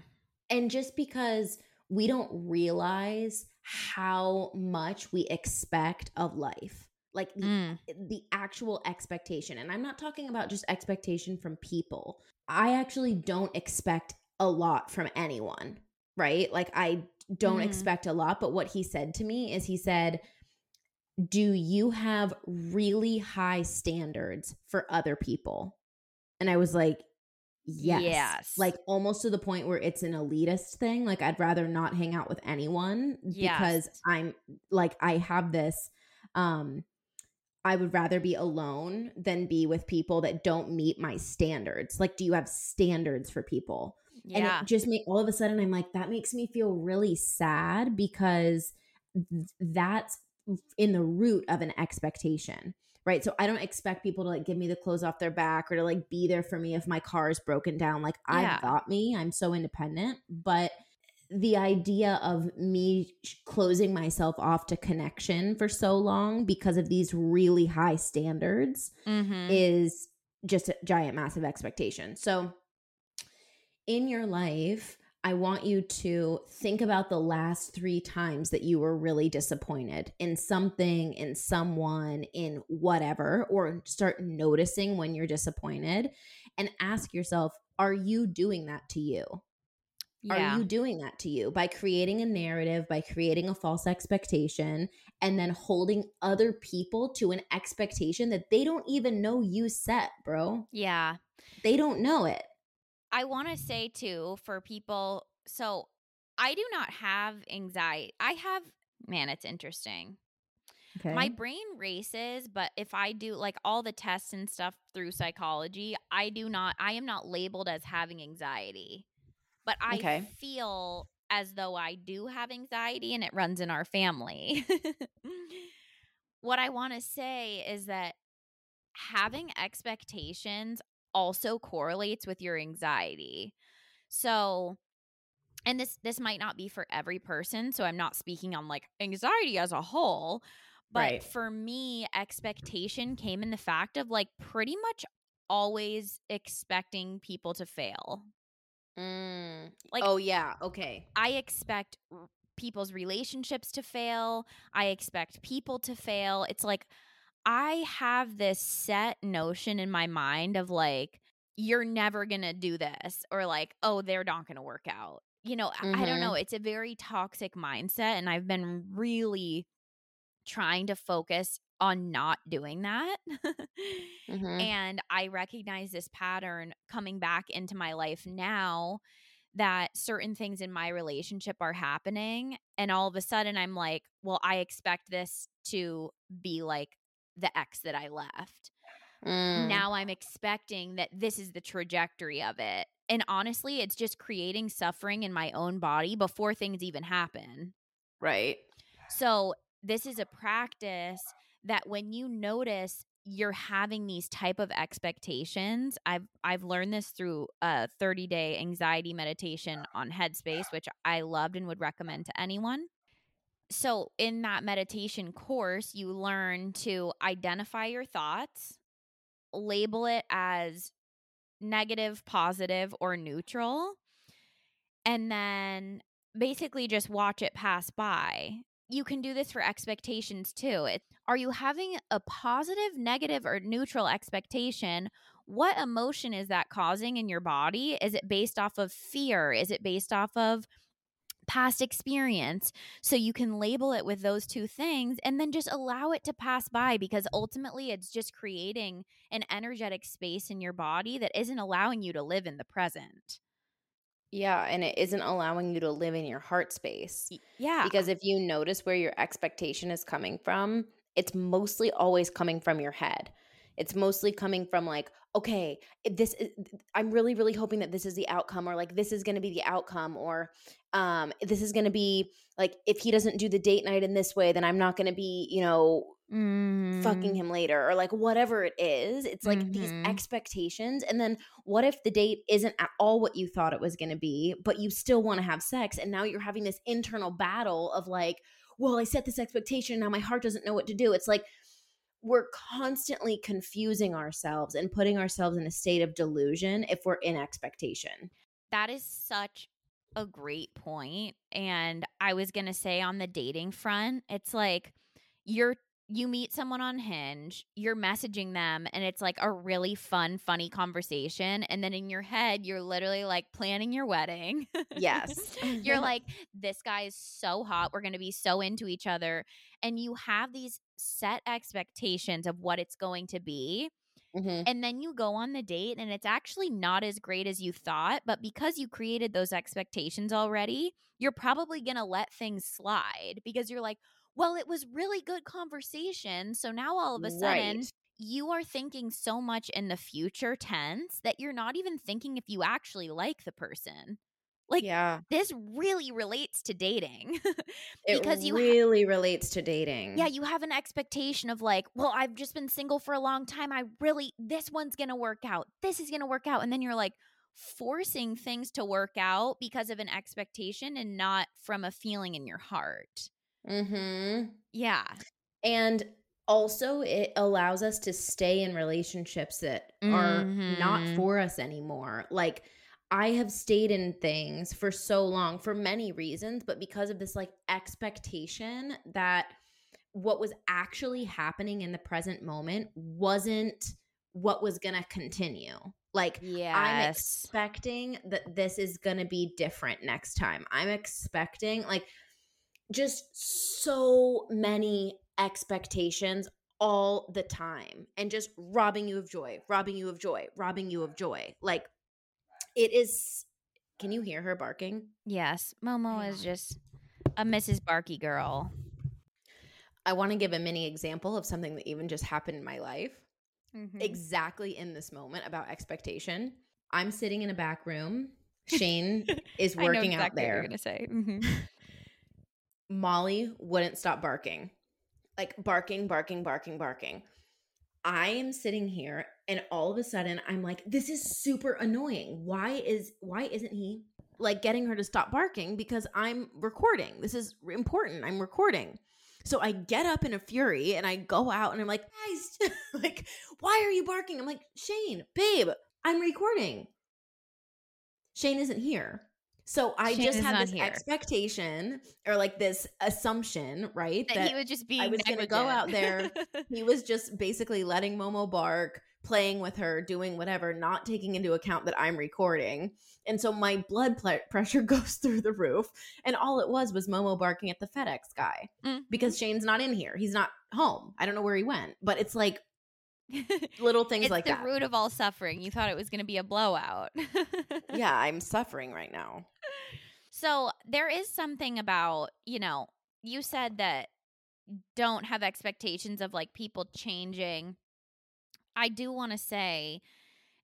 [0.49, 1.59] and just because
[1.91, 7.79] we don't realize how much we expect of life, like the, Mm.
[8.09, 12.21] the actual expectation, and I'm not talking about just expectation from people.
[12.49, 15.79] I actually don't expect a lot from anyone,
[16.17, 16.53] right?
[16.53, 17.05] Like I
[17.39, 17.65] don't Mhm.
[17.67, 20.21] expect a lot, but what he said to me is he said
[21.29, 25.77] do you have really high standards for other people?
[26.41, 26.99] And I was like,
[27.65, 28.03] yes.
[28.03, 28.55] Yes.
[28.59, 31.05] Like almost to the point where it's an elitist thing.
[31.05, 34.35] Like I'd rather not hang out with anyone because I'm
[34.73, 35.89] like, I have this,
[36.35, 36.83] um,
[37.65, 41.99] I would rather be alone than be with people that don't meet my standards.
[41.99, 43.97] Like, do you have standards for people?
[44.25, 44.39] Yeah.
[44.39, 47.15] And it just made all of a sudden I'm like, that makes me feel really
[47.15, 48.73] sad because
[49.15, 50.19] th- that's
[50.77, 52.75] in the root of an expectation.
[53.07, 53.23] Right.
[53.23, 55.77] So I don't expect people to like give me the clothes off their back or
[55.77, 58.01] to like be there for me if my car is broken down.
[58.03, 58.55] Like Yeah.
[58.57, 59.15] I've got me.
[59.15, 60.19] I'm so independent.
[60.31, 60.73] But
[61.35, 67.13] the idea of me closing myself off to connection for so long because of these
[67.13, 69.49] really high standards Mhm.
[69.51, 70.09] is
[70.47, 72.15] just a giant massive expectation.
[72.17, 72.53] So
[73.87, 78.79] in your life, I want you to think about the last 3 times that you
[78.79, 86.11] were really disappointed in something, in someone, in whatever or start noticing when you're disappointed
[86.59, 89.25] and ask yourself, are you doing that to you?
[90.25, 90.55] Yeah.
[90.55, 94.89] Are you doing that to you by creating a narrative, by creating a false expectation,
[95.21, 100.11] and then holding other people to an expectation that they don't even know you set,
[100.25, 100.67] bro?
[100.73, 101.17] yeah.
[101.63, 102.43] They don't know it.
[103.13, 105.27] I want to say too for people.
[105.47, 105.89] So
[106.37, 108.13] I do not have anxiety.
[108.19, 108.63] I have,
[109.07, 110.17] man, it's interesting.
[110.99, 111.13] Okay.
[111.13, 115.97] My brain races, but if I do like all the tests and stuff through psychology,
[116.11, 119.05] I do not I am not labeled as having anxiety.
[119.67, 120.29] But I Okay.
[120.39, 124.65] feel as though I do have anxiety and it runs in our family.
[126.41, 128.15] what I want to say is that
[129.11, 130.81] having expectations
[131.15, 133.55] also correlates with your anxiety.
[134.09, 134.77] So,
[135.67, 138.89] and this this might not be for every person, so I'm not speaking on like
[139.01, 140.43] anxiety as a whole,
[140.93, 141.23] but Right.
[141.23, 145.05] for me expectation came in the fact of like pretty much
[145.49, 148.23] always expecting people to fail.
[148.99, 149.71] Mm.
[149.93, 150.55] Like oh yeah.
[150.63, 151.07] Okay.
[151.17, 151.99] I expect
[152.57, 154.47] people's relationships to fail.
[154.73, 156.45] I expect people to fail.
[156.49, 156.87] It's like
[157.45, 161.21] I have this set notion in my mind of like,
[161.57, 165.23] you're never going to do this, or like, oh, they're not going to work out.
[165.45, 166.35] You know, I- I don't know.
[166.35, 168.17] It's a very toxic mindset.
[168.19, 169.67] And I've been really
[170.47, 173.17] trying to focus on not doing that.
[174.29, 174.61] Mhm.
[174.63, 179.01] And I recognize this pattern coming back into my life now
[179.55, 182.57] that certain things in my relationship are happening.
[182.79, 186.11] And all of a sudden, I'm like, well, I expect this to
[186.43, 186.97] be like
[187.37, 188.71] the ex that I left.
[189.27, 189.69] Mm.
[189.69, 192.87] Now I'm expecting that this is the trajectory of it.
[193.11, 197.75] And honestly, it's just creating suffering in my own body before things even happen.
[198.21, 198.57] Right.
[199.11, 201.23] So this is a practice
[201.65, 207.49] that when you notice you're having these type of expectations, I've I've learned this through
[207.63, 212.87] a 30-day anxiety meditation on Headspace, which I loved and would recommend to anyone.
[213.71, 218.79] So in that meditation course, you learn to identify your thoughts,
[219.53, 220.93] label it as
[221.61, 223.95] negative, positive, or neutral,
[225.07, 226.03] and then
[226.37, 228.59] basically just watch it pass by.
[228.89, 230.85] You can do this for expectations too.
[230.85, 235.09] It, are you having a positive, negative, or neutral expectation?
[235.47, 237.99] What emotion is that causing in your body?
[238.01, 239.53] Is it based off of fear?
[239.53, 240.67] Is it based off of
[241.47, 242.73] past experience?
[243.03, 246.33] So you can label it with those two things and then just allow it to
[246.35, 251.59] pass by because ultimately it's just creating an energetic space in your body that isn't
[251.59, 253.41] allowing you to live in the present.
[254.35, 257.31] Yeah, and it isn't allowing you to live in your heart space.
[257.59, 257.85] Yeah.
[257.85, 262.81] Because if you notice where your expectation is coming from, it's mostly always coming from
[262.81, 263.31] your head.
[263.77, 265.79] It's mostly coming from like, okay,
[266.11, 266.51] this is,
[266.97, 269.41] I'm really, really hoping that this is the outcome, or like this is going to
[269.41, 270.51] be the outcome, or
[270.93, 274.15] um, this is going to be like if he doesn't do the date night in
[274.15, 277.37] this way, then I'm not going to be, you know, fucking Mm.
[277.37, 279.25] him later, or like whatever it is.
[279.27, 280.09] It's like these Mhm.
[280.09, 283.97] expectations, and then what if the date isn't at all what you thought it was
[283.97, 286.81] going to be, but you still want to have sex, and now you're having this
[286.87, 288.43] internal battle of like,
[288.79, 291.13] well, I set this expectation, now my heart doesn't know what to do.
[291.13, 291.45] It's like
[292.23, 297.37] we're constantly confusing ourselves and putting ourselves in a state of delusion if we're in
[297.37, 298.31] expectation.
[298.71, 299.69] That is such
[300.17, 301.37] a great point.
[301.53, 304.95] And I was going to say on the dating front, it's like
[305.45, 305.77] you're
[306.17, 310.69] you meet someone on Hinge, you're messaging them and it's like a really fun funny
[310.71, 314.67] conversation and then in your head you're literally like planning your wedding.
[314.97, 315.57] Yes.
[315.63, 316.23] you're like
[316.55, 319.45] this guy is so hot, we're going to be so into each other
[319.83, 323.91] and you have these set expectations of what it's going to be
[324.37, 324.65] Mhm.
[324.67, 327.73] and then you go on the date and it's actually not as great as you
[327.73, 333.41] thought but because you created those expectations already you're probably going to let things slide
[333.45, 333.99] because you're like
[334.37, 337.93] well it was really good conversation so now all of a sudden Right.
[338.19, 342.45] you are thinking so much in the future tense that you're not even thinking if
[342.47, 344.19] you actually like the person
[344.67, 347.39] like yeah, this really relates to dating
[348.07, 350.17] it because you ha- really relates to dating.
[350.17, 353.45] yeah, you have an expectation of like, well, I've just been single for a long
[353.45, 353.73] time.
[353.73, 355.69] I really, this one's going to work out.
[355.83, 356.63] This is going to work out.
[356.63, 357.13] And then you're like
[357.53, 362.47] forcing things to work out because of an expectation and not from a feeling in
[362.47, 363.31] your heart.
[363.69, 364.51] Mm-hmm.
[364.73, 365.05] Yeah.
[365.63, 366.03] And
[366.47, 371.17] also, it allows us to stay in relationships that are not Mhm.
[371.17, 372.27] for us anymore.
[372.31, 372.65] Like,
[373.11, 377.35] I have stayed in things for so long for many reasons, but because of this
[377.37, 379.47] like expectation that
[380.13, 383.95] what was actually happening in the present moment wasn't
[384.33, 385.77] what was going to continue.
[386.13, 390.65] Like, I'm expecting that this is going to be different next time.
[390.71, 392.07] I'm expecting like
[392.93, 393.25] just
[393.83, 396.49] so many expectations
[396.81, 401.03] all the time and just robbing you of joy, robbing you of joy, robbing you
[401.03, 401.53] of joy.
[401.63, 401.85] Like
[402.77, 403.45] it is
[403.99, 405.03] Can you hear her barking?
[405.25, 405.75] yes.
[405.85, 406.79] Momo is just
[407.37, 407.83] a Mrs.
[407.85, 408.73] Barky girl.
[410.07, 412.79] I want to give a mini example of something that even just happened in my
[412.79, 413.13] life.
[413.75, 414.01] Mhm.
[414.03, 416.53] Exactly in this moment about expectation.
[416.91, 418.29] I'm sitting in a back room.
[418.67, 419.27] Shane
[419.59, 421.07] is I know working out exactly what you're gonna say.
[421.11, 421.45] Mhm.
[423.01, 424.71] Molly wouldn't stop barking.
[425.37, 427.23] Like barking, barking, barking, barking.
[428.05, 432.45] I am sitting here and all of a sudden I'm like this is super annoying.
[432.45, 434.03] Why is why isn't he
[434.39, 437.21] like getting her to stop barking because I'm recording.
[437.21, 438.25] This is important.
[438.25, 438.99] I'm recording.
[439.45, 442.71] So I get up in a fury and I go out and I'm like, guys,
[443.03, 443.27] like,
[443.61, 444.41] why are you barking?
[444.41, 445.69] I'm like, Shane, babe,
[446.05, 446.87] I'm recording.
[448.35, 449.23] Shane isn't here.
[449.67, 450.85] So I Shane just had this here.
[450.85, 454.27] expectation or like this assumption, right?
[454.35, 455.01] that, he would just be.
[455.01, 456.31] I was gonna go out there,
[456.69, 461.55] he was just basically letting Momo bark, playing with her, doing whatever, not taking into
[461.55, 462.91] account that I'm recording.
[463.27, 465.87] And so my blood ple- pressure goes through the roof.
[466.27, 469.01] And all it was was Momo barking at the FedEx guy Mhm.
[469.11, 470.15] because Shane's not in here.
[470.17, 471.15] He's not home.
[471.19, 472.61] I don't know where he went, but it's like
[473.81, 474.65] little things it's like the that.
[474.65, 475.61] root of all suffering.
[475.61, 477.11] You thought it was going to be a blowout.
[477.95, 479.47] yeah, I'm suffering right now.
[480.31, 482.89] So there is something about, you know,
[483.23, 484.09] you said that
[484.97, 487.77] don't have expectations of like people changing.
[488.77, 490.01] I do want to say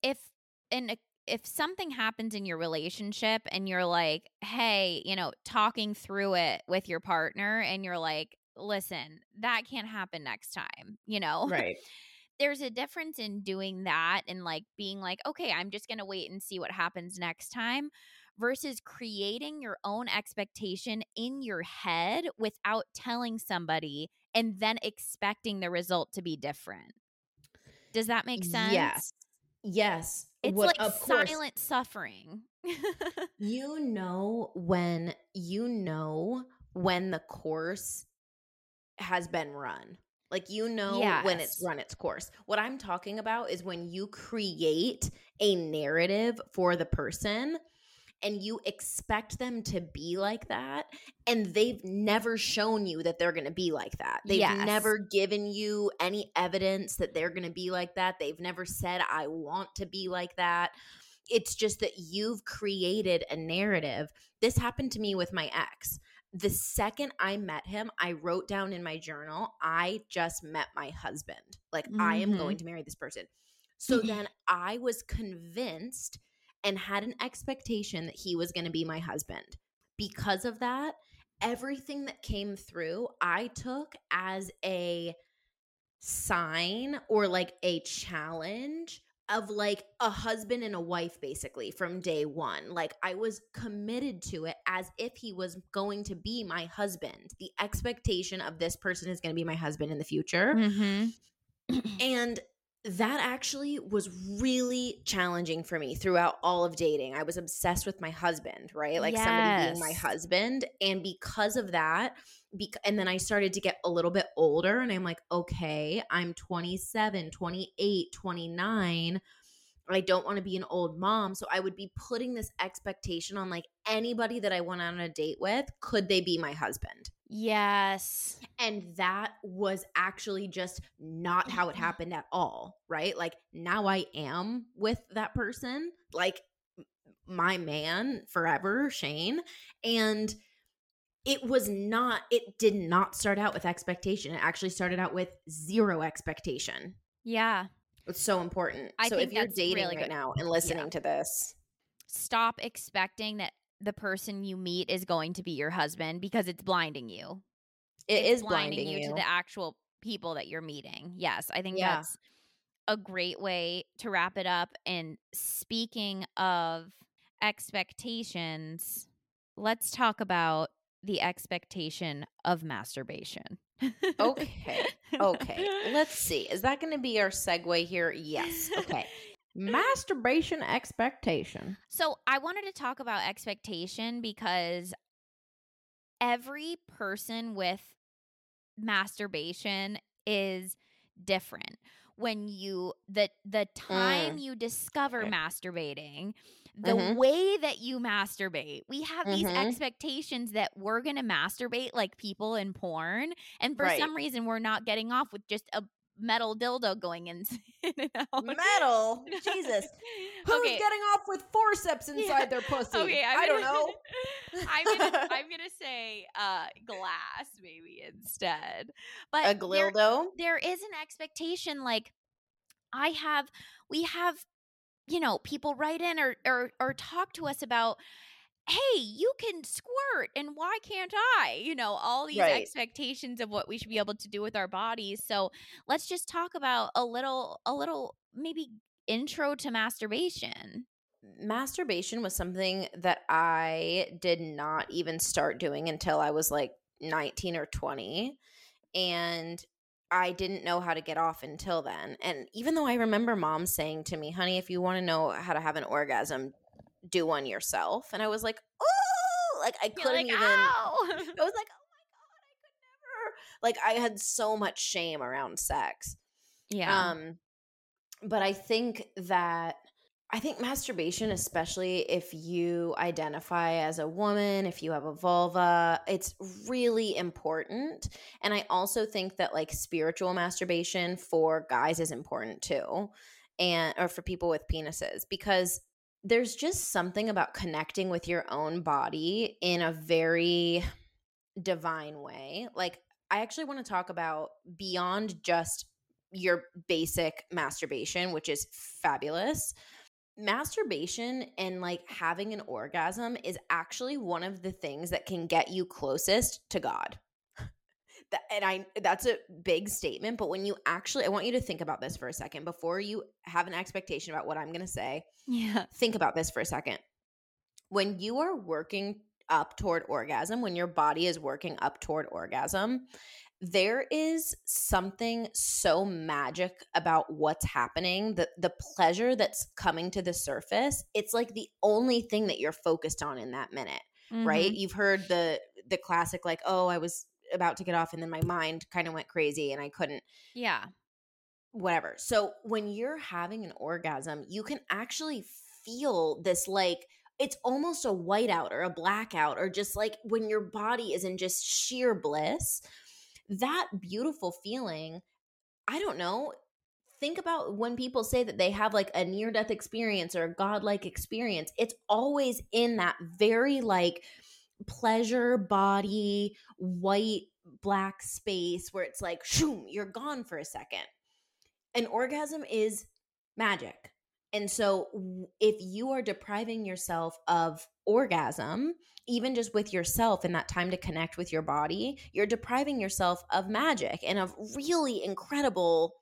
[0.02, 0.18] if
[0.72, 5.94] in a, if something happens in your relationship and you're like, "Hey, you know, talking
[5.94, 11.20] through it with your partner and you're like, "Listen, that can't happen next time." You
[11.20, 11.48] know?
[11.50, 11.78] Right.
[12.40, 16.06] There's a difference in doing that and like being like, okay, I'm just going to
[16.06, 17.90] wait and see what happens next time
[18.38, 25.70] versus creating your own expectation in your head without telling somebody and then expecting the
[25.70, 26.94] result to be different.
[27.92, 28.72] Does that make sense?
[28.74, 29.14] Yes.
[29.64, 30.28] Yes.
[30.42, 31.30] It's What- like of course.
[31.30, 32.42] silent suffering.
[33.38, 38.06] you know when you know when the course
[39.00, 39.98] has been run
[40.32, 42.32] like you know when it's run its course.
[42.46, 47.58] What i'm talking about is when you create a narrative for the person
[48.22, 50.88] and you expect them to be like that
[51.26, 54.20] and they've never shown you that they're going to be like that.
[54.26, 54.66] They've Yes.
[54.66, 58.16] never given you any evidence that they're going to be like that.
[58.20, 60.72] They've never said i want to be like that.
[61.30, 64.10] It's just that you've created a narrative.
[64.42, 66.00] This happened to me with my ex
[66.34, 70.90] the second i met him i wrote down in my journal i just met my
[70.92, 71.38] husband.
[71.72, 72.58] Like i am going mm-hmm.
[72.58, 73.24] to marry this person.
[73.78, 76.20] So then i was convinced
[76.64, 79.46] and had an expectation that he was going to be my husband.
[79.98, 80.96] Because of that,
[81.42, 85.16] everything that came through, I took as a
[86.00, 92.26] sign or like a challenge of like a husband and a wife basically from day
[92.26, 92.72] 1.
[92.72, 97.34] Like I was committed to it as if he was going to be my husband.
[97.40, 100.54] The expectation of this person is going to be my husband in the future.
[100.56, 101.10] mm-hmm.
[102.00, 102.40] And
[102.86, 107.14] that actually was really challenging for me throughout all of dating.
[107.14, 109.02] I was obsessed with my husband, right?
[109.02, 110.66] Like somebody being my husband.
[110.80, 112.16] And because of that,
[112.54, 116.02] bec- and then I started to get a little bit older and I'm like, okay,
[116.10, 119.22] I'm 27, 28, 29.
[119.92, 121.36] I don't want to be an old mom.
[121.36, 125.10] So I would be putting this expectation on like anybody that I went on a
[125.10, 127.10] date with, could they be my husband?
[127.30, 128.38] Yes.
[128.58, 131.84] And that was actually just not how it mm-hmm.
[131.84, 133.18] happened at all, right?
[133.18, 136.42] Like now I am with that person, like
[137.28, 139.42] my man forever, Shane.
[139.84, 140.34] And
[141.26, 144.34] it was not, it did not start out with expectation.
[144.34, 146.96] It actually started out with zero expectation.
[147.24, 147.66] Yeah.
[148.08, 148.92] It's so important.
[148.98, 150.14] I so if you're dating really right good.
[150.14, 151.54] now and listening to this,
[152.12, 156.62] Stop expecting that the person you meet is going to be your husband because it's
[156.64, 157.42] blinding you.
[158.08, 159.08] it it's is blinding, you.
[159.08, 161.14] to the actual people that you're meeting.
[161.18, 161.96] Yes, I think Yeah.
[161.98, 162.18] that's
[162.88, 164.70] a great way to wrap it up.
[164.86, 166.88] And speaking of
[167.42, 169.08] expectations,
[169.58, 170.70] let's talk about
[171.04, 173.58] the expectation of masturbation.
[174.20, 174.86] Okay.
[175.20, 176.42] Okay, let's see.
[176.50, 178.12] Is that going to be our segue here?
[178.12, 178.70] Yes.
[178.78, 179.06] Okay.
[179.56, 181.78] Masturbation expectation.
[181.90, 184.94] So I wanted to talk about expectation because
[186.22, 187.82] every person with
[188.78, 189.98] masturbation
[190.28, 190.76] is
[191.24, 191.78] different.
[192.16, 195.28] When you the the time you discover Okay.
[195.28, 196.34] masturbating,
[196.76, 197.20] the Mhm.
[197.20, 199.56] way that you masturbate, we have these Mhm.
[199.56, 203.90] expectations that we're gonna masturbate like people in porn, and for Right.
[203.90, 205.84] some reason we're not getting off with just a
[206.20, 207.46] metal dildo going in,
[207.84, 208.46] in and out.
[208.46, 209.26] Metal?
[209.44, 209.88] Jesus.
[210.46, 210.78] Who's okay.
[210.78, 212.46] getting off with forceps inside Yeah.
[212.46, 212.98] their pussy?
[212.98, 213.94] Okay, I'm I don't know.
[214.70, 218.92] I'm gonna I'm gonna say uh glass maybe instead.
[219.32, 220.26] But A there- glildo?
[220.38, 222.12] there is an expectation like
[222.94, 223.50] I have
[223.90, 224.36] we have
[225.08, 227.98] you know people write in or or or talk to us about
[228.70, 232.62] hey you can squirt and why can't I you know all these Right.
[232.62, 235.52] expectations of what we should be able to do with our bodies so
[235.88, 238.70] let's just talk about a little a little maybe
[239.08, 240.86] intro to masturbation
[241.40, 247.56] masturbation was something that I did not even start doing until I was like 19
[247.56, 248.38] or 20.
[248.96, 249.64] And
[250.12, 252.18] I didn't know how to get off until then.
[252.22, 255.30] And even though I remember mom saying to me, honey, if you want to know
[255.30, 256.54] how to have an orgasm,
[257.10, 258.10] do one yourself.
[258.14, 260.42] And I was like, oh, like I couldn't like, even.
[260.42, 263.36] "Ow!" I was like, oh my God, I could never.
[263.62, 266.16] Like I had so much shame around sex.
[266.70, 267.38] yeah Um,
[268.24, 269.76] but I think that
[270.32, 276.02] I think masturbation, especially if you identify as a woman, if you have a vulva,
[276.08, 276.36] it's
[276.68, 278.10] really important.
[278.44, 283.10] And I also think that like spiritual masturbation for guys is important too,
[283.58, 285.82] and or for people with penises because
[286.24, 290.84] there's just something about connecting with your own body in a very
[291.62, 292.68] divine way.
[292.76, 293.00] Like
[293.32, 295.86] I actually want to talk about beyond just
[296.32, 299.74] your basic masturbation, which is fabulous.
[300.38, 305.70] Masturbation and like having an orgasm is actually one of the things that can get
[305.70, 307.18] you closest to God.
[308.52, 311.82] And I that's a big statement, but when you actually I want you to think
[311.82, 314.88] about this for a second before you have an expectation about what I'm going to
[314.88, 315.24] say.
[315.48, 317.00] yeah Think about this for a second.
[317.90, 323.08] When you are working up toward orgasm, when your body is working up toward orgasm,
[323.62, 330.34] there is something so magic about what's happening the the pleasure that's coming to the
[330.34, 334.02] surface it's like the only thing that you're focused on in that minute
[334.32, 334.76] right mm-hmm.
[334.76, 335.60] you've heard the
[335.90, 339.08] the classic like oh i was about to get off and then my mind kind
[339.08, 340.24] of went crazy and i couldn't
[340.54, 340.86] yeah
[341.72, 342.16] whatever.
[342.18, 345.46] So when you're having an orgasm, you can actually
[345.86, 347.06] feel this like
[347.40, 351.38] it's almost a whiteout or a blackout or just like when your body is in
[351.38, 352.82] just sheer bliss.
[353.50, 355.22] That beautiful feeling,
[355.88, 356.54] I don't know.
[357.20, 360.54] Think about when people say that they have like a near death experience or a
[360.54, 361.72] godlike experience.
[361.78, 364.24] It's always in that very like
[364.88, 367.44] pleasure body, white,
[367.84, 371.06] black space where it's like, shoom, you're gone for a second
[371.96, 373.06] an orgasm is
[373.58, 374.12] magic.
[374.54, 375.08] And so
[375.60, 378.94] if you are depriving yourself of orgasm,
[379.28, 383.44] even just with yourself and that time to connect with your body, you're depriving yourself
[383.52, 386.14] of magic and of really incredible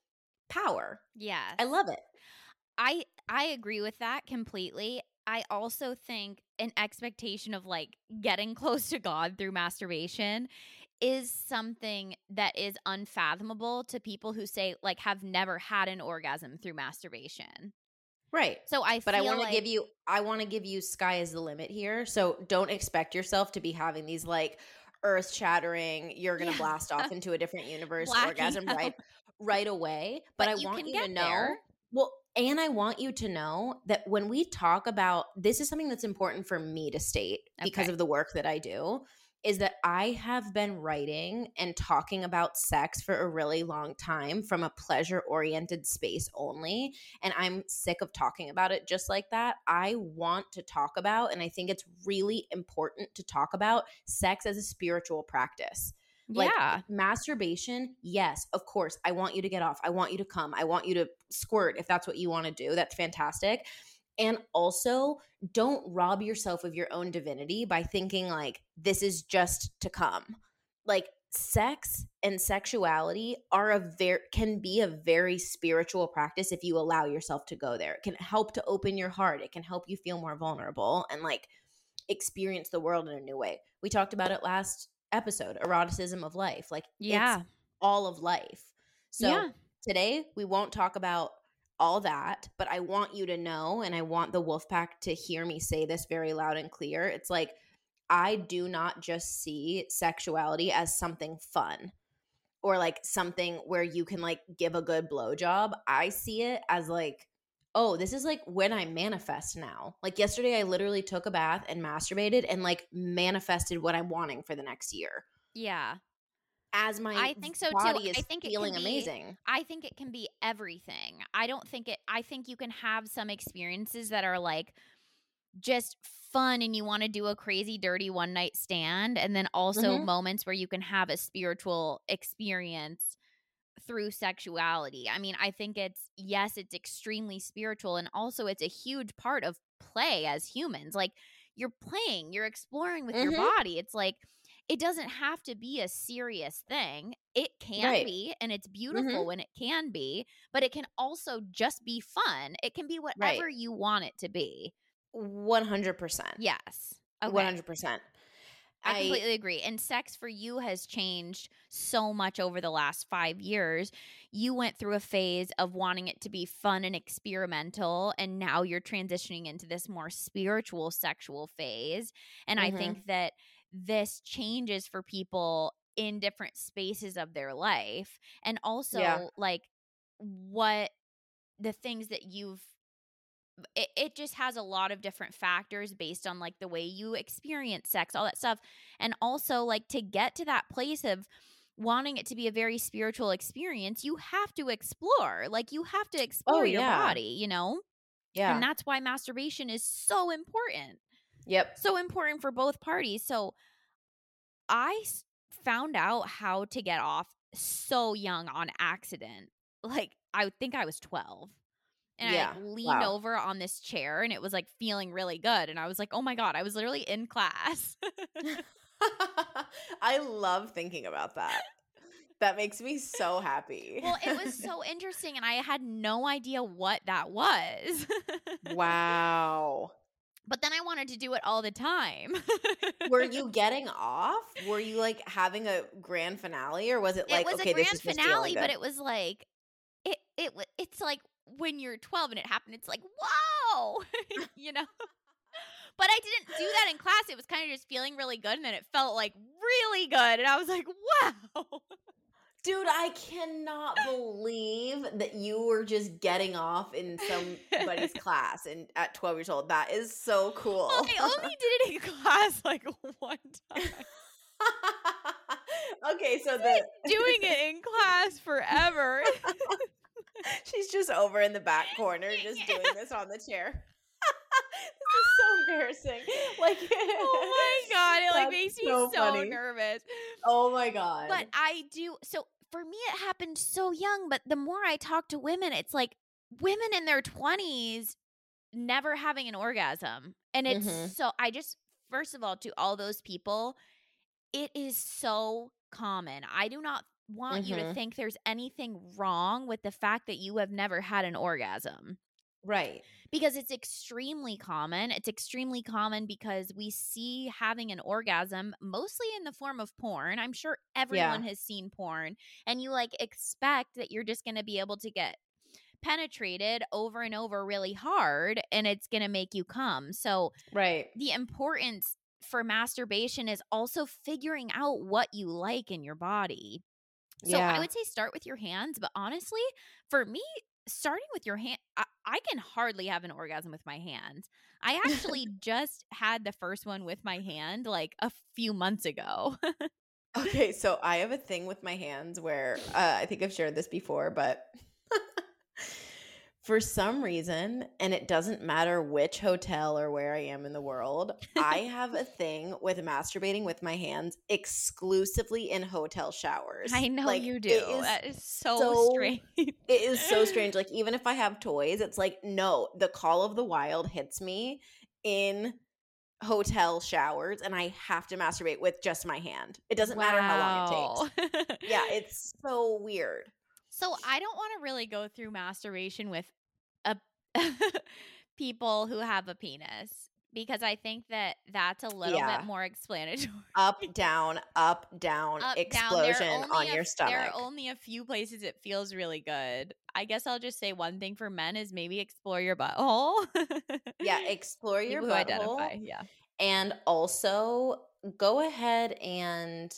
[0.49, 0.99] power.
[1.15, 1.99] yeah I love it.
[2.77, 5.01] I I agree with that completely.
[5.27, 10.47] I also think an expectation of like getting close to God through masturbation
[10.99, 16.57] is something that is unfathomable to people who say like have never had an orgasm
[16.57, 17.73] through masturbation.
[18.31, 18.57] Right.
[18.65, 21.17] So I But I want to like- give you I want to give you sky
[21.17, 22.05] is the limit here.
[22.05, 24.59] So don't expect yourself to be having these like
[25.03, 26.61] earth shattering, you're going to Yeah.
[26.63, 28.75] blast off into a different universe Blacking orgasm out.
[28.77, 28.95] right
[29.39, 31.59] right away, but, But I want you to know there.
[31.91, 35.89] Well, and I want you to know that when we talk about this is something
[35.89, 37.91] that's important for me to state because Okay.
[37.91, 39.01] of the work that I do
[39.43, 44.43] is that I have been writing and talking about sex for a really long time
[44.43, 49.29] from a pleasure oriented space only and I'm sick of talking about it just like
[49.31, 49.57] that.
[49.67, 54.45] I want to talk about and I think it's really important to talk about sex
[54.45, 55.93] as a spiritual practice.
[56.29, 56.81] Like yeah.
[56.89, 58.97] masturbation, yes, of course.
[59.05, 59.79] I want you to get off.
[59.83, 60.53] I want you to come.
[60.55, 62.75] I want you to squirt if that's what you want to do.
[62.75, 63.65] That's fantastic.
[64.19, 65.17] And also,
[65.53, 70.23] don't rob yourself of your own divinity by thinking like this is just to come.
[70.85, 76.77] Like sex and sexuality are a very can be a very spiritual practice if you
[76.77, 77.93] allow yourself to go there.
[77.93, 79.41] It can help to open your heart.
[79.41, 81.47] It can help you feel more vulnerable and like
[82.09, 83.59] experience the world in a new way.
[83.83, 86.71] We talked about it last episode, eroticism of life.
[86.71, 87.39] Like Yeah.
[87.39, 87.49] it's
[87.81, 88.63] all of life.
[89.11, 89.49] So Yeah.
[89.81, 91.31] today we won't talk about
[91.79, 95.45] all that, but I want you to know and I want the Wolfpack to hear
[95.45, 97.07] me say this very loud and clear.
[97.07, 97.51] It's like
[98.09, 101.91] I do not just see sexuality as something fun
[102.63, 105.73] or like something where you can like give a good blowjob.
[105.85, 107.27] I see it as like,
[107.75, 109.95] oh, this is like when I manifest now.
[110.03, 114.43] Like yesterday, I literally took a bath and masturbated and like manifested what I'm wanting
[114.43, 115.97] for the next year Yeah.
[116.73, 117.97] as my I think so too.
[118.15, 119.37] I think it feeling can be, amazing.
[119.47, 121.19] I think it can be everything.
[121.33, 124.73] I don't think it I think you can have some experiences that are like
[125.59, 125.97] just
[126.33, 129.97] fun and you want to do a crazy dirty one night stand and then also
[129.97, 129.99] Mhm.
[129.99, 133.16] moments where you can have a spiritual experience
[133.87, 135.09] through sexuality.
[135.09, 137.97] I mean, I think it's, yes, it's extremely spiritual.
[137.97, 140.93] And also, it's a huge part of play as humans.
[140.93, 141.13] Like,
[141.55, 143.31] you're playing, you're exploring with mm-hmm.
[143.31, 143.79] your body.
[143.79, 144.15] It's like,
[144.69, 147.15] it doesn't have to be a serious thing.
[147.33, 148.05] It can right.
[148.05, 149.27] be, and it's beautiful mm-hmm.
[149.27, 152.55] when it can be, but it can also just be fun.
[152.61, 153.53] It can be whatever right.
[153.53, 154.73] you want it to be.
[155.15, 156.19] 100%.
[156.37, 156.95] Yes.
[157.23, 157.33] Okay.
[157.33, 157.99] 100%.
[158.87, 159.61] I, completely agree.
[159.61, 163.91] And sex for you has changed so much over the last five years.
[164.31, 168.63] You went through a phase of wanting it to be fun and experimental, and now
[168.63, 172.13] you're transitioning into this more spiritual sexual phase.
[172.47, 172.75] And mm-hmm.
[172.75, 173.33] I think that
[173.73, 178.19] this changes for people in different spaces of their life.
[178.43, 179.27] And also, yeah.
[179.35, 179.63] like,
[180.19, 180.91] what
[181.59, 182.61] the things that you've
[183.75, 187.13] it, it just has a lot of different factors based on like the way you
[187.13, 188.59] experience sex all that stuff
[188.99, 191.27] and also like to get to that place of
[191.77, 196.09] wanting it to be a very spiritual experience you have to explore like you have
[196.09, 196.97] to oh, explore your Oh, yeah.
[196.97, 197.81] body you know
[198.33, 198.53] Yeah.
[198.53, 200.99] and that's why masturbation is so important
[201.45, 201.77] yep.
[201.77, 203.53] so important for both parties so
[204.69, 205.03] i
[205.63, 209.49] found out how to get off so young on accident
[209.83, 211.49] like i think i was 12
[212.19, 212.53] and Yeah.
[212.55, 213.13] i leaned Wow.
[213.15, 216.09] over on this chair and it was like feeling really good and i was like
[216.11, 217.95] oh my god i was literally in class
[220.01, 221.61] I love thinking about that.
[222.39, 223.99] That makes me so happy.
[224.03, 228.05] well it was so interesting and i had no idea what that was
[228.73, 229.91] wow.
[230.47, 232.33] but then i wanted to do it all the time
[233.09, 234.43] Were you getting off?
[234.67, 237.73] Were you like having a grand finale, or was it like it was okay, a
[237.73, 239.47] grand finale, but it was like
[240.37, 241.19] it it it's like
[241.57, 244.01] when you're 12 and it happened, it's like whoa,
[244.55, 244.85] you know.
[245.97, 247.23] But I didn't do that in class.
[247.27, 250.39] It was kind of just feeling really good, and then it felt like really good,
[250.39, 251.81] and I was like, wow.
[252.63, 257.17] Dude, I cannot believe that you were just getting off in
[257.71, 259.69] somebody's class and at 12 years old.
[259.69, 260.87] That is so cool.
[260.89, 262.83] Well, I only did it in class like
[263.19, 263.37] one
[263.71, 263.83] time.
[266.13, 269.23] okay, so the Doing it in class forever.
[270.63, 273.83] she's just over in the back corner just doing this on the chair.
[274.99, 276.21] this is so embarrassing.
[276.59, 276.77] Like
[277.19, 280.03] oh my god, it like makes me so nervous.
[280.45, 281.27] Oh my god.
[281.29, 282.17] But I do.
[282.23, 284.27] So for me, it happened so young.
[284.29, 286.15] But the more I talk to women, it's like
[286.61, 288.15] women in their 20s
[288.73, 290.35] never having an orgasm.
[290.53, 291.09] And it's Mhm.
[291.15, 291.77] so, I just,
[292.09, 293.77] first of all, to all those people,
[294.51, 296.43] it is so common.
[296.51, 297.93] I do not want you to Mhm.
[297.93, 302.17] think there's anything wrong with the fact that you have never had an orgasm
[302.63, 303.03] right.
[303.31, 305.11] because it's extremely common.
[305.11, 310.39] It's extremely common because we see having an orgasm mostly in the form of porn.
[310.39, 314.63] I'm sure everyone has seen porn, and you like expect that you're just going to
[314.63, 315.37] be able to get
[316.03, 320.13] penetrated over and over really hard and it's going to make you come.
[320.13, 321.11] So, Right.
[321.15, 326.83] the importance for masturbation is also figuring out what you like in your body.
[327.45, 329.61] So I would say start with your hands, but honestly,
[330.09, 330.41] for me,
[330.87, 334.49] starting with your hand, I, I can hardly have an orgasm with my hands.
[334.81, 339.55] I actually just had the first one with my hand like a few months ago.
[340.37, 343.73] Okay, so I have a thing with my hands where uh, I think I've shared
[343.73, 344.67] this before, but
[346.67, 350.81] for some reason, and it doesn't matter which hotel or where I am in the
[350.81, 356.91] world, I have a thing with masturbating with my hands exclusively in hotel showers.
[356.93, 357.69] I know Like, you do.
[357.69, 359.39] is that is so, so strange.
[359.55, 360.67] It is so strange.
[360.75, 364.41] Like even if I have toys, it's like no, the call of the wild hits
[364.41, 364.81] me
[365.23, 365.73] in
[366.43, 369.79] hotel showers and I have to masturbate with just my hand.
[369.89, 371.89] It doesn't matter how long it takes.
[371.89, 373.45] Yeah, it's so weird.
[373.89, 376.45] So I don't want to really go through masturbation with
[377.07, 377.17] a
[378.57, 380.11] people who have a penis
[380.53, 382.57] because I think that that's a little Yeah.
[382.57, 383.49] bit more explanatory.
[383.75, 385.77] Up, down, up, down, Up, down.
[385.77, 387.33] Explosion only on a your stomach.
[387.33, 389.93] There are only a few places it feels really good.
[390.15, 393.45] I guess I'll just say one thing for men is maybe explore your butthole.
[394.19, 395.79] yeah, explore your People butthole.
[395.79, 395.97] identify.
[396.01, 396.21] Yeah.
[396.59, 398.01] and also
[398.37, 399.93] go ahead and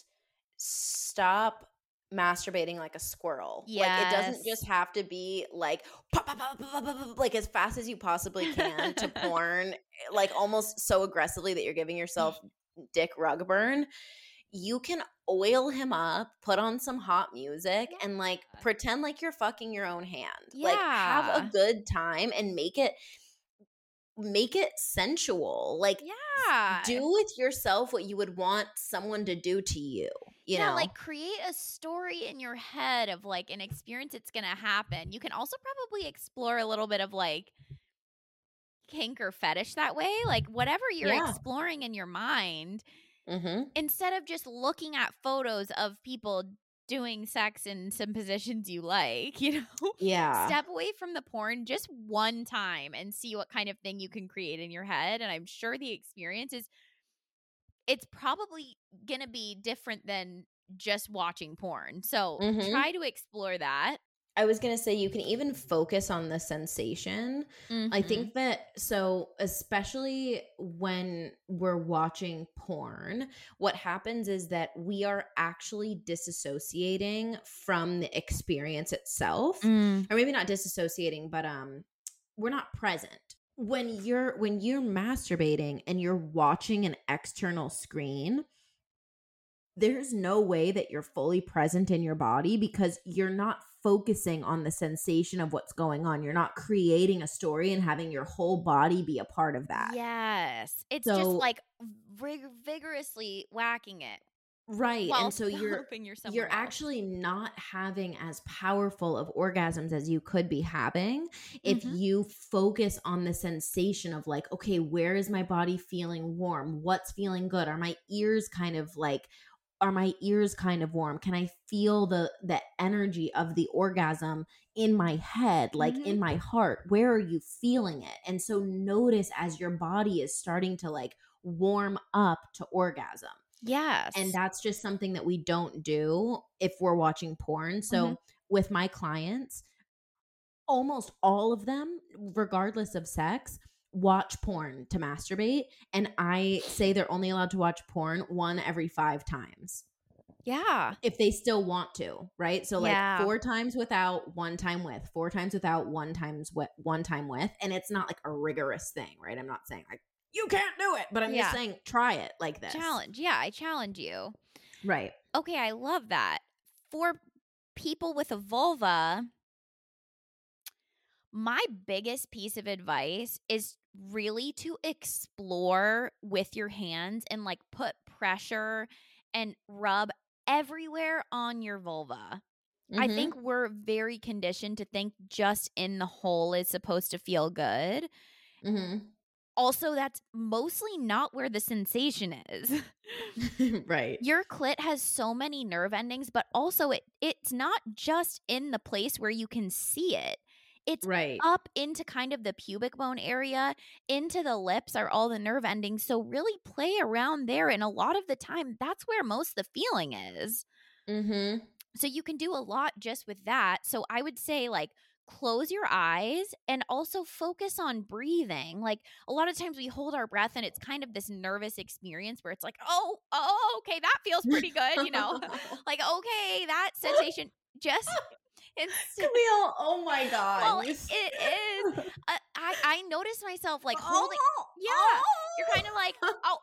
[0.57, 1.69] stop
[2.13, 3.65] masturbating like a squirrel.
[3.67, 5.83] Like it doesn't just have to be like
[6.13, 9.07] pop, pop, pop, pop, pop, pop, pop, like as fast as you possibly can to
[9.23, 9.75] porn,
[10.11, 12.83] like almost so aggressively that you're giving yourself mm.
[12.93, 13.85] dick rug burn.
[14.51, 17.97] you can oil him up, put on some hot music, Yeah.
[18.03, 20.31] and like pretend like you're fucking your own hand.
[20.53, 20.69] Yeah.
[20.69, 22.93] Like have a good time and make it
[24.17, 25.77] make it sensual.
[25.79, 26.81] Like Yeah.
[26.83, 30.09] do with yourself what you would want someone to do to you.
[30.49, 34.31] You yeah, know, like create a story in your head of like an experience that's
[34.31, 35.11] gonna happen.
[35.11, 37.51] You can also probably explore a little bit of like
[38.87, 40.11] kink or fetish that way.
[40.27, 41.13] Like whatever you're Yeah.
[41.13, 42.83] exploring in your mind,
[43.27, 46.45] hmm instead of just looking at photos of people
[46.87, 49.93] doing sex in some positions you like, you know?
[49.97, 53.99] yeah, Step away from the porn just one time and see what kind of thing
[53.99, 55.21] you can create in your head.
[55.21, 56.67] And I'm sure the experience is
[57.89, 60.45] it's probably gonna be different than
[60.77, 62.03] just watching porn.
[62.03, 62.69] So Mhm.
[62.69, 63.97] try to explore that.
[64.37, 67.45] I was gonna say you can even focus on the sensation.
[67.69, 68.07] I Mhm.
[68.07, 75.95] think that so, especially when we're watching porn, what happens is that we are actually
[76.05, 79.59] disassociating from the experience itself.
[79.61, 80.09] Mm.
[80.11, 81.83] Or maybe not disassociating, but um
[82.37, 83.28] we're not present.
[83.61, 88.45] When you're when you're masturbating and you're watching an external screen,
[89.75, 94.63] there's no way that you're fully present in your body because you're not focusing on
[94.63, 96.23] the sensation of what's going on.
[96.23, 99.91] You're not creating a story and having your whole body be a part of that.
[99.93, 100.85] Yes.
[100.89, 101.59] It's just like
[102.15, 104.19] vig- vigorously whacking it.
[104.71, 105.09] Right.
[105.11, 105.87] and so you're
[106.31, 106.53] you're else.
[106.55, 111.27] actually not having as powerful of orgasms as you could be having
[111.63, 111.99] if Mhm.
[111.99, 117.11] you focus on the sensation of like okay where is my body feeling warm what's
[117.11, 119.27] feeling good are my ears kind of like
[119.81, 124.45] are my ears kind of warm can i feel the the energy of the orgasm
[124.75, 126.05] in my head like Mhm.
[126.05, 130.35] in my heart where are you feeling it and so notice as your body is
[130.37, 133.29] starting to like warm up to orgasm
[133.61, 134.13] Yes.
[134.15, 138.15] and that's just something that we don't do if we're watching porn so Mhm.
[138.49, 139.63] with my clients
[140.67, 143.59] almost all of them regardless of sex
[143.91, 148.87] watch porn to masturbate and i say they're only allowed to watch porn one every
[148.87, 149.83] five times
[150.45, 150.93] yeah.
[151.01, 153.23] if they still want to right so like Yeah.
[153.23, 157.49] four times without one time with four times without one times with one time with
[157.61, 160.01] and it's not like a rigorous thing right i'm not saying like
[160.33, 161.43] you can't do it but i'm Yeah.
[161.43, 163.17] just saying try it like this Challenge.
[163.17, 164.33] Yeah, I challenge you.
[164.83, 166.39] right Okay, I love that.
[166.89, 167.13] For
[167.75, 169.23] people with a vulva,
[171.31, 173.75] my biggest piece of advice is
[174.11, 178.87] really to explore with your hands and like put pressure
[179.33, 180.09] and rub
[180.47, 182.41] everywhere on your vulva.
[182.97, 183.15] I Mhm.
[183.15, 188.09] think we're very conditioned to think just in the hole is supposed to feel good.
[188.63, 189.11] Mhm.
[189.59, 192.81] Also, that's mostly not where the sensation is.
[193.87, 194.19] right.
[194.19, 198.79] Your clit has so many nerve endings, but also it it's not just in the
[198.79, 200.37] place where you can see it.
[200.85, 201.43] It's Right.
[201.43, 203.75] up into kind of the pubic bone area,
[204.09, 206.03] into the lips are all the nerve endings.
[206.03, 209.63] So really play around there and a lot of the time that's where most the
[209.63, 210.65] feeling is.
[211.07, 211.65] Mm-hmm.
[211.95, 213.79] So you can do a lot just with that.
[213.83, 214.91] So I would say like
[215.29, 218.81] close your eyes and also focus on breathing.
[218.81, 221.77] Like a lot of times we hold our breath and it's kind of this nervous
[221.77, 225.39] experience where it's like, "Oh, oh, okay, that feels pretty good," you know.
[225.87, 228.09] like, "Okay, that sensation just
[228.77, 230.61] instead Camille, oh my god.
[230.61, 231.97] well, it is.
[231.97, 234.37] Uh, I I notice myself like Oh, holding
[234.79, 235.21] yeah,
[235.57, 236.57] you're kind of like, oh, oh,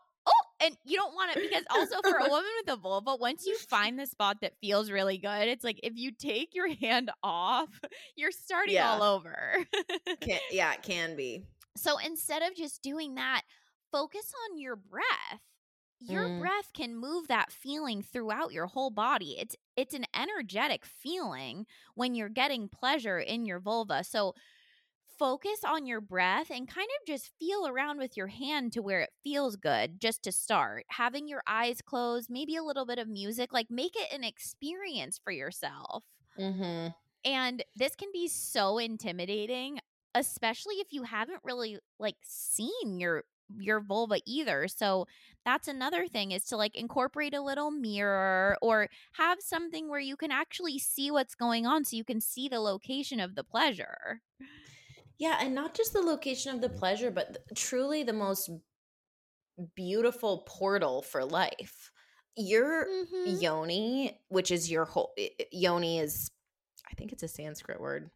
[0.67, 3.57] and you don't want it because also for a woman with a vulva, once you
[3.71, 7.69] find the spot that feels really good, it's like if you take your hand off,
[8.17, 8.91] you're starting Yeah.
[8.93, 9.59] all over.
[10.21, 11.45] Can, yeah, it can be.
[11.77, 13.43] so instead of just doing that,
[13.93, 15.41] focus on your breath.
[16.01, 16.39] Your Mm.
[16.41, 19.37] breath can move that feeling throughout your whole body.
[19.39, 24.05] It's it's an energetic feeling when you're getting pleasure in your vulva.
[24.05, 24.35] So
[25.19, 29.01] focus on your breath and kind of just feel around with your hand to where
[29.01, 30.85] it feels good just to start.
[30.89, 35.21] Having your eyes closed, maybe a little bit of music, like make it an experience
[35.23, 36.05] for yourself.
[36.39, 36.89] Mm-hmm.
[37.25, 39.81] And this can be so intimidating,
[40.15, 43.25] especially if you haven't really like seen your
[43.59, 44.67] your vulva either.
[44.69, 45.07] So
[45.45, 50.17] that's another thing is to like incorporate a little mirror or have something where you
[50.17, 54.21] can actually see what's going on so you can see the location of the pleasure.
[55.19, 58.51] Yeah, and not just the location of the pleasure, but th- truly the most
[59.75, 61.91] beautiful portal for life.
[62.37, 63.41] Your Mhm.
[63.41, 65.15] yoni, which is your whole
[65.51, 66.31] yoni is
[66.89, 68.11] I think it's a Sanskrit word.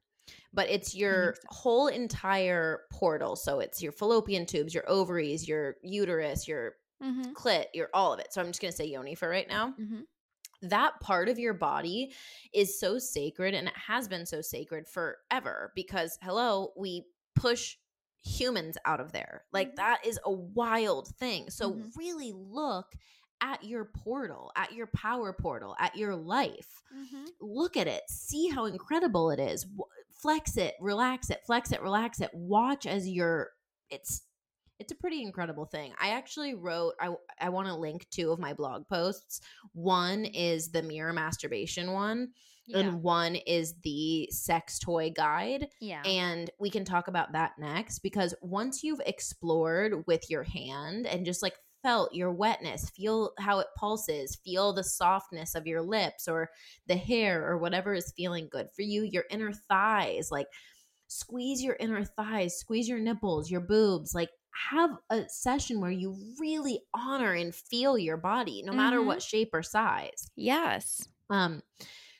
[0.53, 1.41] But it's your so.
[1.49, 3.35] whole entire portal.
[3.35, 7.33] So it's your fallopian tubes, your ovaries, your uterus, your Mm-hmm.
[7.33, 8.31] clit, your all of it.
[8.33, 9.71] So I'm just gonna say yoni for right now.
[9.81, 10.03] Mm-hmm.
[10.63, 12.13] That part of your body
[12.53, 17.77] is so sacred and it has been so sacred forever because hello, we push
[18.23, 19.47] humans out of there.
[19.53, 19.77] Like Mhm.
[19.77, 21.49] that is a wild thing.
[21.51, 21.97] So Mhm.
[21.97, 22.93] really look
[23.41, 27.25] at your portal, at your power portal, at your life Mm-hmm.
[27.41, 29.65] look at it see how incredible it is
[30.13, 33.53] flex it relax it flex it relax it watch as you're
[33.89, 34.23] it's
[34.81, 37.09] it's a pretty incredible thing i actually wrote i
[37.41, 39.41] i want to link two of my blog posts
[39.73, 42.31] one is the mirror masturbation one
[42.67, 42.79] Yeah.
[42.79, 46.03] and one is the sex toy guide yeah.
[46.05, 51.25] and we can talk about that next because once you've explored with your hand and
[51.27, 56.29] just like felt your wetness, feel how it pulses, feel the softness of your lips
[56.29, 56.51] or
[56.87, 60.47] the hair or whatever is feeling good for you, your inner thighs, like
[61.09, 66.17] squeeze your inner thighs, squeeze your nipples, your boobs, like have a session where you
[66.39, 69.05] really honor and feel your body no matter Mhm.
[69.05, 70.31] what shape or size.
[70.37, 71.09] yes.
[71.29, 71.63] Um,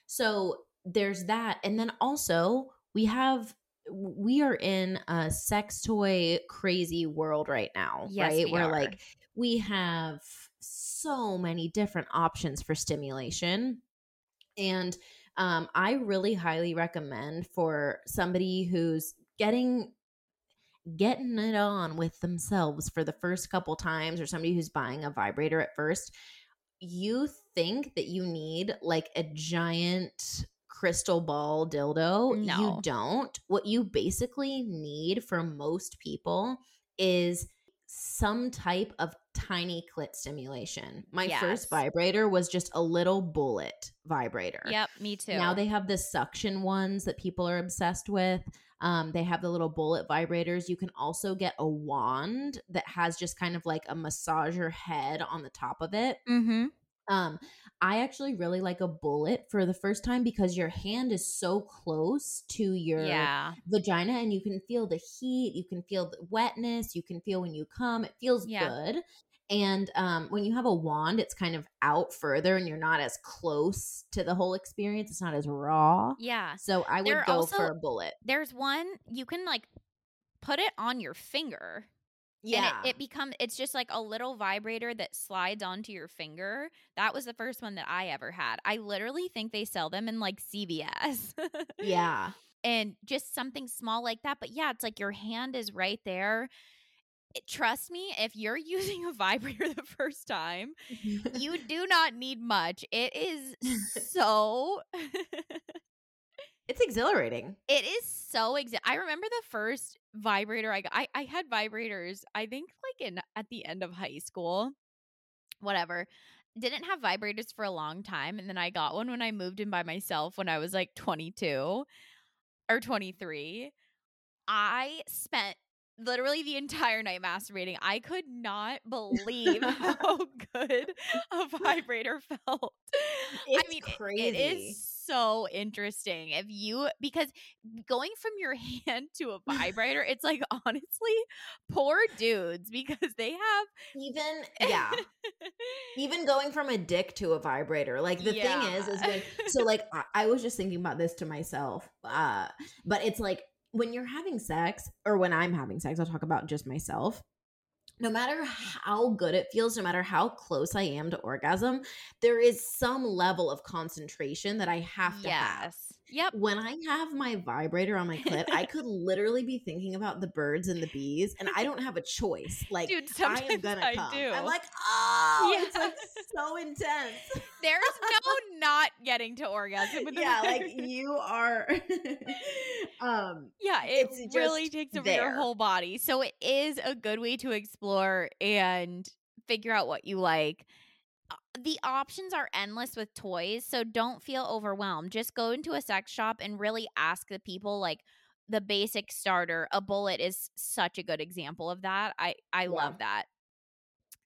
[0.07, 3.55] so there's that, and then also we have
[3.93, 8.45] we are in a sex toy crazy world right now, Yes, right?
[8.45, 8.69] we Where are.
[8.69, 9.01] like
[9.35, 10.21] we have
[10.61, 13.83] so many different options for stimulation,
[14.59, 14.97] and
[15.37, 19.93] um, I really highly recommend for somebody who's getting
[20.97, 25.11] getting it on with themselves for the first couple times or somebody who's buying a
[25.11, 26.13] vibrator at first
[26.81, 32.57] you think that you need like a giant crystal ball dildo No.
[32.59, 36.57] you don't what you basically need for most people
[36.97, 37.49] is
[37.87, 41.41] some type of tiny clit stimulation my Yes.
[41.41, 44.89] first vibrator was just a little bullet vibrator Yep.
[45.01, 45.33] Me too.
[45.37, 48.43] now they have the suction ones that people are obsessed with.
[48.81, 50.69] Um, they have the little bullet vibrators.
[50.69, 55.23] You can also get a wand that has just kind of like a massager head
[55.23, 56.19] on the top of it.
[56.29, 56.67] Mm-hmm.
[57.09, 57.39] Um,
[57.81, 61.61] I actually really like a bullet for the first time because your hand is so
[61.61, 63.55] close to your Yeah.
[63.67, 67.41] vagina and you can feel the heat, you can feel the wetness, you can feel
[67.41, 68.05] when you come.
[68.05, 68.69] It feels Yeah.
[68.69, 69.03] good.
[69.51, 73.01] And um, when you have a wand, it's kind of out further and you're not
[73.01, 75.11] as close to the whole experience.
[75.11, 76.15] It's not as raw.
[76.21, 76.55] Yeah.
[76.57, 78.15] So I would There go also- for a bullet.
[78.25, 79.67] There's one you can like
[80.41, 81.87] put it on your finger.
[82.43, 82.71] Yeah.
[82.79, 86.71] And it, it become it's just like a little vibrator that slides onto your finger.
[86.97, 88.57] That was the first one that I ever had.
[88.65, 91.35] I literally think they sell them in like CVS.
[91.79, 92.31] yeah.
[92.65, 94.39] and just something small like that.
[94.41, 96.49] But yeah, it's like your hand is right there.
[97.35, 101.37] It- trust me, if you're using a vibrator the first time, mm-hmm.
[101.37, 102.85] you do not need much.
[102.91, 103.57] It is
[104.11, 104.81] so
[106.69, 107.57] it's exhilarating.
[107.69, 110.93] it is so exa- I remember the first vibrator I got.
[110.95, 114.73] I, I had vibrators, I think like in at the end of high school.
[115.61, 116.07] Whatever.
[116.59, 118.39] Didn't have vibrators for a long time.
[118.39, 120.95] And then I got one when I moved in by myself when I was like
[120.97, 121.85] 22
[122.71, 123.71] or 23.
[124.49, 125.57] I spent
[126.05, 127.77] literally the entire night masturbating.
[127.83, 130.19] I could not believe how
[130.55, 130.93] good
[131.33, 132.75] a vibrator felt.
[133.47, 134.23] It's I mean, it- crazy.
[134.23, 136.31] it is so interesting.
[136.31, 137.29] If you because
[137.89, 138.55] going from your
[138.87, 141.17] hand to a vibrator, it's like honestly,
[141.71, 144.91] poor dudes because they have Even yeah.
[145.97, 148.01] Even going from a dick to a vibrator.
[148.01, 148.61] Like the Yeah.
[148.63, 151.89] thing is, is when so like I, I was just thinking about this to myself.
[152.05, 152.47] Uh
[152.85, 153.43] but it's like
[153.73, 157.23] when you're having sex, or when I'm having sex, I'll talk about just myself.
[158.01, 161.83] No matter how good it feels, no matter how close I am to orgasm,
[162.23, 165.75] there is some level of concentration that I have to have.
[166.13, 166.35] Yep.
[166.35, 170.27] when I have my vibrator on my clit, I could literally be thinking about the
[170.29, 172.65] birds and the bees, and I don't have a choice.
[172.71, 174.13] Like, Dude, I am gonna I come.
[174.13, 174.31] do.
[174.31, 175.95] I'm like, oh, it's like
[176.35, 177.17] so intense.
[177.63, 181.67] There's no not getting to orgasm yeah, like you are.
[183.01, 185.99] um, Yeah, it really takes over your whole body.
[185.99, 189.09] So it is a good way to explore and
[189.47, 190.65] figure out what you like.
[191.59, 195.11] The options are endless with toys, so don't feel overwhelmed.
[195.11, 198.01] Just go into a sex shop and really ask the people like
[198.49, 199.69] the basic starter.
[199.73, 202.15] A bullet is such a good example of that.
[202.19, 202.69] I I Yeah.
[202.69, 203.25] love that.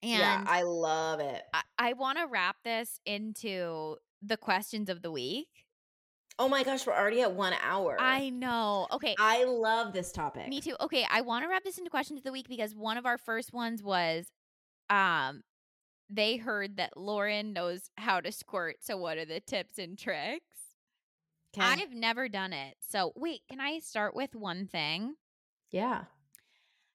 [0.03, 1.43] And yeah, I love it.
[1.53, 5.47] I, I want to wrap this into the questions of the week.
[6.37, 7.97] Oh my gosh, we're already at one hour.
[7.99, 8.87] I know.
[8.91, 9.15] Okay.
[9.17, 10.47] I love this topic.
[10.47, 10.75] Me too.
[10.81, 13.17] Okay, I want to wrap this into questions of the week because one of our
[13.17, 14.27] first ones was
[14.89, 15.41] um
[16.09, 18.77] they heard that Lauren knows how to squirt.
[18.81, 20.43] So what are the tips and tricks?
[21.57, 21.65] Okay.
[21.65, 22.75] I've never done it.
[22.81, 25.15] So wait, can I start with one thing?
[25.71, 26.03] yeah.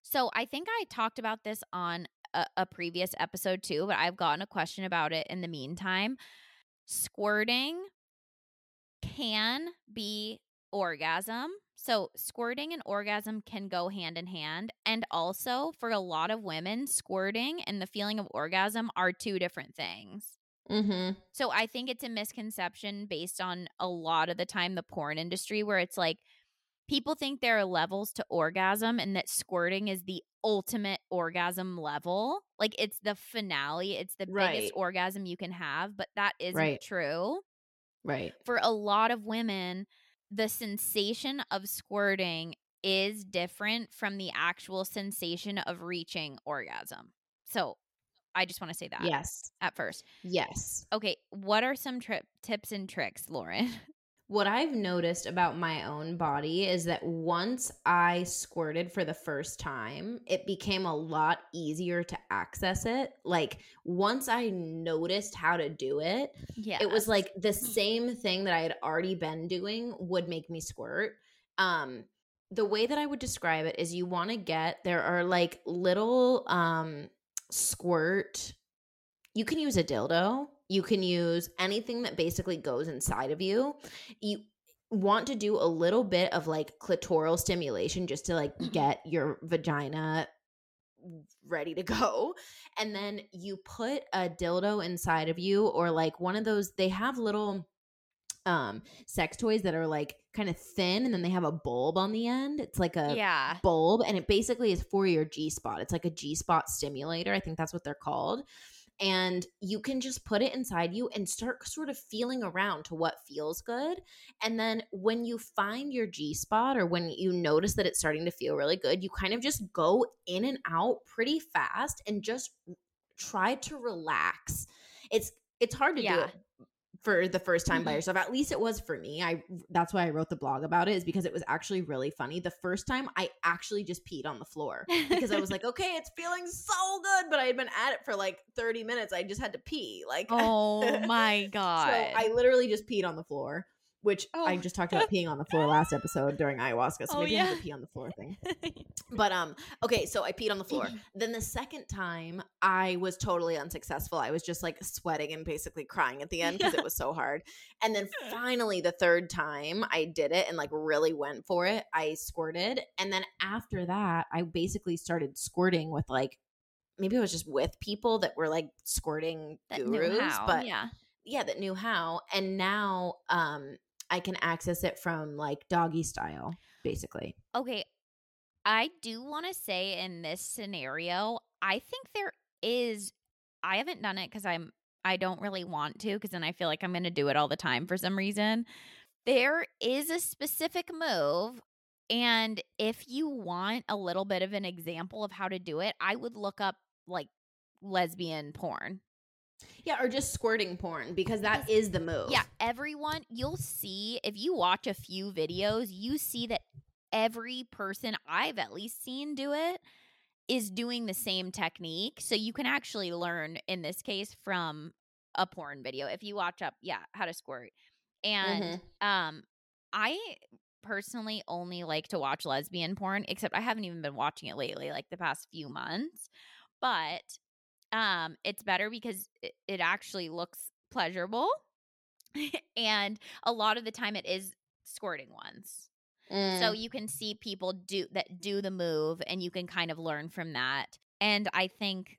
[0.03, 4.17] So I think I talked about this on a, a previous episode too, but I've
[4.17, 6.17] gotten a question about it in the meantime.
[6.87, 7.79] Squirting
[9.03, 10.41] can be
[10.73, 11.51] orgasm.
[11.83, 14.71] So, squirting and orgasm can go hand in hand.
[14.85, 19.39] And also, for a lot of women, squirting and the feeling of orgasm are two
[19.39, 20.37] different things.
[20.71, 21.19] Mm-hmm.
[21.33, 25.17] So, I think it's a misconception based on a lot of the time the porn
[25.17, 26.19] industry where it's like
[26.87, 32.41] people think there are levels to orgasm and that squirting is the ultimate orgasm level.
[32.59, 34.53] Like, it's the finale, it's the Right.
[34.53, 36.81] biggest orgasm you can have, but that isn't Right.
[36.83, 37.41] true
[38.05, 38.35] Right.
[38.45, 39.87] for a lot of women,
[40.31, 47.13] the sensation of squirting is different from the actual sensation of reaching orgasm.
[47.45, 47.77] So
[48.35, 49.51] I just want to say that Yes.
[49.61, 50.05] at first.
[50.23, 50.87] Yes.
[50.93, 53.71] Okay, what are some trip tips and tricks, Lauren?
[54.31, 59.59] What I've noticed about my own body is that once I squirted for the first
[59.59, 63.11] time, it became a lot easier to access it.
[63.25, 66.79] Like once I noticed how to do it, yeah.
[66.81, 70.61] it was like the same thing that I had already been doing would make me
[70.61, 71.17] squirt.
[71.59, 72.05] Um
[72.53, 75.61] the way that I would describe it is you want to get there are like
[75.67, 77.11] little um
[77.51, 78.55] squirt
[79.35, 80.47] you can use a dildo.
[80.69, 83.75] You can use anything that basically goes inside of you.
[84.21, 84.39] You
[84.91, 89.39] want to do a little bit of like clitoral stimulation just to like get your
[89.43, 90.27] vagina
[91.47, 92.35] ready to go.
[92.79, 96.89] And then you put a dildo inside of you or like one of those they
[96.89, 97.69] have little
[98.47, 101.99] um sex toys that are like kind of thin and then they have a bulb
[101.99, 102.61] on the end.
[102.61, 103.57] It's like a yeah.
[103.63, 105.81] bulb and it basically is for your G spot.
[105.81, 107.33] It's like a G spot stimulator.
[107.33, 108.43] I think that's what they're called.
[109.01, 112.95] And you can just put it inside you and start sort of feeling around to
[112.95, 114.03] what feels good.
[114.43, 118.27] And then when you find your G spot or when you notice that it's starting
[118.27, 122.23] to feel really good, you kind of just go in and out pretty fast and
[122.23, 122.51] just
[123.19, 124.67] try to relax.
[125.11, 126.21] It's it's hard to do Yeah.
[126.21, 126.35] it
[127.03, 127.95] for the first time by Mhm.
[127.97, 128.17] yourself.
[128.17, 129.23] At least it was for me.
[129.23, 132.11] I that's why I wrote the blog about it is because it was actually really
[132.11, 132.41] funny.
[132.41, 135.95] The first time I actually just peed on the floor because I was like, okay,
[135.97, 139.13] it's feeling so good, but I had been at it for like 30 minutes.
[139.13, 140.05] I just had to pee.
[140.07, 141.89] Like oh my god.
[141.91, 143.67] So I literally just peed on the floor,
[144.03, 144.57] which I Oh.
[144.57, 147.07] just talked about peeing on the floor last episode during ayahuasca.
[147.07, 147.55] So Oh, maybe I have yeah.
[147.57, 148.37] the pee on the floor thing.
[149.13, 150.87] But um, okay, so I peed on the floor.
[151.17, 154.19] then the second time, I was totally unsuccessful.
[154.19, 157.13] I was just like sweating and basically crying at the end because it was so
[157.13, 157.43] hard.
[157.83, 161.85] And then finally, the third time I did it and like really went for it,
[161.93, 162.81] I squirted.
[162.99, 166.39] And then after that, I basically started squirting with like
[166.97, 170.87] maybe it was just with people that were like squirting that gurus, but yeah.
[171.25, 172.21] yeah, that knew how.
[172.33, 173.77] And now um
[174.11, 176.55] I can access it from like doggy style,
[176.85, 177.37] basically.
[177.55, 177.85] Okay.
[178.65, 182.33] I do want to say in this scenario, I think there
[182.63, 183.13] is
[183.63, 184.73] I haven't done it cuz I'm
[185.05, 187.37] I don't really want to cuz then I feel like I'm going to do it
[187.37, 188.67] all the time for some reason.
[189.27, 191.61] There is a specific move
[192.11, 195.95] and if you want a little bit of an example of how to do it,
[196.01, 197.29] I would look up like
[197.81, 199.01] lesbian porn.
[199.85, 202.31] Yeah, or just squirting porn because that Because- is the move.
[202.31, 206.63] Yeah, everyone, you'll see if you watch a few videos, you see that
[207.13, 209.81] every person I've at least seen do it
[210.49, 212.19] is doing the same technique.
[212.21, 214.93] So you can actually learn in this case from
[215.37, 217.71] a porn video if you watch up, yeah, how to squirt.
[218.25, 219.43] And um
[219.93, 220.19] I
[220.83, 224.91] personally only like to watch lesbian porn except I haven't even been watching it lately
[224.91, 226.29] like the past few months.
[226.81, 227.23] But
[227.93, 230.59] um it's better because it, it actually looks
[230.91, 231.49] pleasurable
[232.77, 234.53] and a lot of the time it is
[234.85, 235.87] squirting ones
[236.29, 236.37] so
[236.73, 236.79] Mm.
[236.79, 240.29] you can see people do that do the move and you can kind of learn
[240.29, 242.19] from that and i think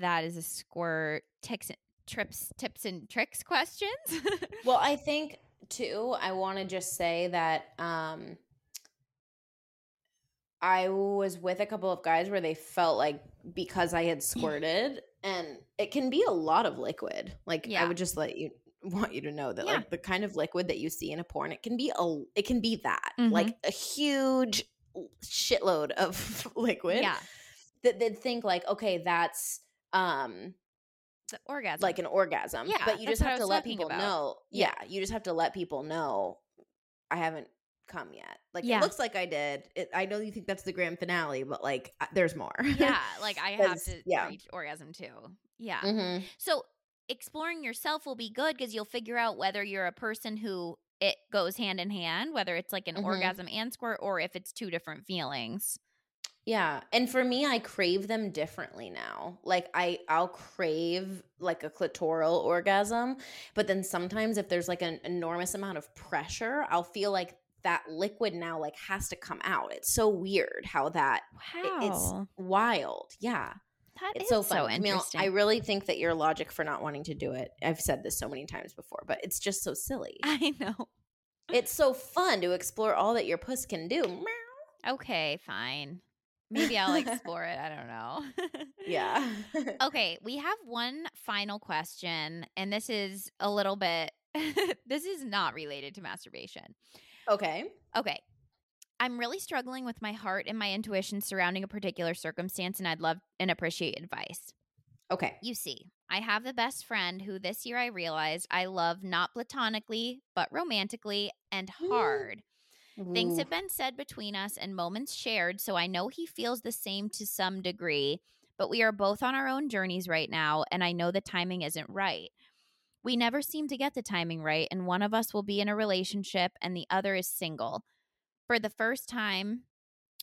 [0.00, 1.70] that is a squirt tips
[2.04, 3.92] trips tips and tricks questions
[4.64, 5.38] Well, I think
[5.68, 8.36] too, I want to just say that um
[10.64, 13.22] I was with a couple of guys where they felt like
[13.54, 15.46] because I had squirted and
[15.76, 17.34] it can be a lot of liquid.
[17.44, 18.50] Like I would just let you
[18.82, 19.72] want you to know that Yeah.
[19.74, 22.22] like the kind of liquid that you see in a porn, it can be a
[22.34, 23.12] it can be that.
[23.18, 23.30] Mhm.
[23.30, 24.64] Like a huge
[25.22, 27.00] shitload of liquid.
[27.02, 27.16] yeah
[27.82, 29.60] That they'd think like, okay, that's
[29.92, 30.54] um
[31.30, 32.66] the orgasm like an orgasm.
[32.68, 33.98] Yeah, but you just have to let people about.
[33.98, 34.36] know.
[34.50, 34.72] Yeah.
[34.80, 34.88] Yeah.
[34.88, 36.38] you just have to let people know
[37.10, 37.48] I haven't
[37.86, 38.38] come yet.
[38.52, 38.78] Like Yeah.
[38.78, 39.68] it looks like I did.
[39.76, 42.54] It, I know you think that's the grand finale, but like there's more.
[42.78, 44.28] yeah like i have to yeah.
[44.28, 45.12] reach orgasm too
[45.58, 46.64] yeah hmm So
[47.08, 51.16] exploring yourself will be good because you'll figure out whether you're a person who it
[51.32, 53.04] goes hand in hand, whether it's like an Mhm.
[53.04, 55.78] orgasm and squirt, or if it's two different feelings.
[56.46, 56.82] Yeah.
[56.92, 59.38] And for me, I crave them differently now.
[59.44, 63.16] Like I I'll crave like a clitoral orgasm,
[63.54, 67.82] but then sometimes if there's like an enormous amount of pressure, I'll feel like that
[67.88, 69.72] liquid now like has to come out.
[69.72, 71.22] It's so weird how that
[71.54, 71.78] wow.
[71.80, 73.12] It, it's wild.
[73.20, 73.54] Yeah.
[74.00, 74.58] That it's so, fun.
[74.58, 75.20] so interesting.
[75.20, 77.50] I really think that your logic for not wanting to do it.
[77.62, 80.16] I've said this so many times before, but it's just so silly.
[80.24, 80.88] I know.
[81.52, 84.24] It's so fun to explore all that your puss can do.
[84.86, 86.00] Okay, fine.
[86.50, 87.58] Maybe I'll explore it.
[87.58, 88.22] I don't know.
[88.86, 89.32] yeah.
[89.82, 94.12] okay, we have one final question, and this is a little bit,
[94.86, 96.74] this is not related to masturbation.
[97.28, 97.72] Okay.
[97.96, 98.20] Okay.
[99.00, 103.00] I'm really struggling with my heart and my intuition surrounding a particular circumstance, and I'd
[103.00, 104.52] love and appreciate advice.
[105.10, 105.40] Okay.
[105.40, 109.32] You see, I have the best friend who this year I realized I love not
[109.32, 112.42] platonically, but romantically and hard.
[113.00, 113.14] Ooh.
[113.14, 116.72] Things have been said between us and moments shared, so I know he feels the
[116.72, 118.20] same to some degree,
[118.58, 121.62] but we are both on our own journeys right now, and I know the timing
[121.62, 122.30] isn't right.
[123.04, 125.68] We never seem to get the timing right, and one of us will be in
[125.68, 127.84] a relationship and the other is single.
[128.46, 129.64] For the first time,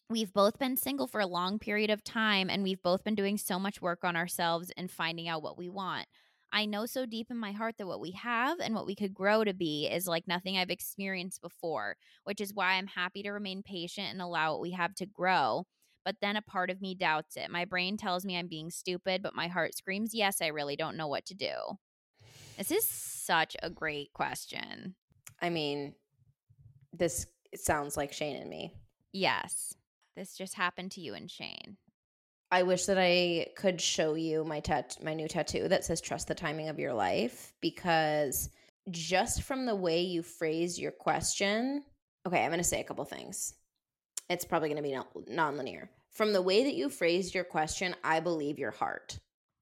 [0.09, 3.37] we've both been single for a long period of time, and we've both been doing
[3.37, 6.07] so much work on ourselves and finding out what we want.
[6.51, 9.13] I know so deep in my heart that what we have and what we could
[9.13, 13.31] grow to be is like nothing I've experienced before, which is why I'm happy to
[13.31, 15.65] remain patient and allow what we have to grow.
[16.03, 17.51] But then a part of me doubts it.
[17.51, 20.97] My brain tells me I'm being stupid, but my heart screams, yes, I really don't
[20.97, 21.77] know what to do.
[22.57, 24.95] This is such a great question.
[25.41, 25.95] I mean,
[26.93, 27.25] this
[27.55, 28.73] sounds like Shane and me.
[29.13, 29.73] Yes.
[30.15, 31.77] This just happened to you and Shane.
[32.51, 36.27] I wish that I could show you my tat my new tattoo that says trust
[36.27, 38.49] the timing of your life because
[38.89, 41.83] just from the way you phrase your question,
[42.27, 43.53] okay, I'm going to say a couple things.
[44.29, 45.89] It's probably going to be non-linear.
[46.11, 49.19] From the way that you phrased your question, I believe your heart.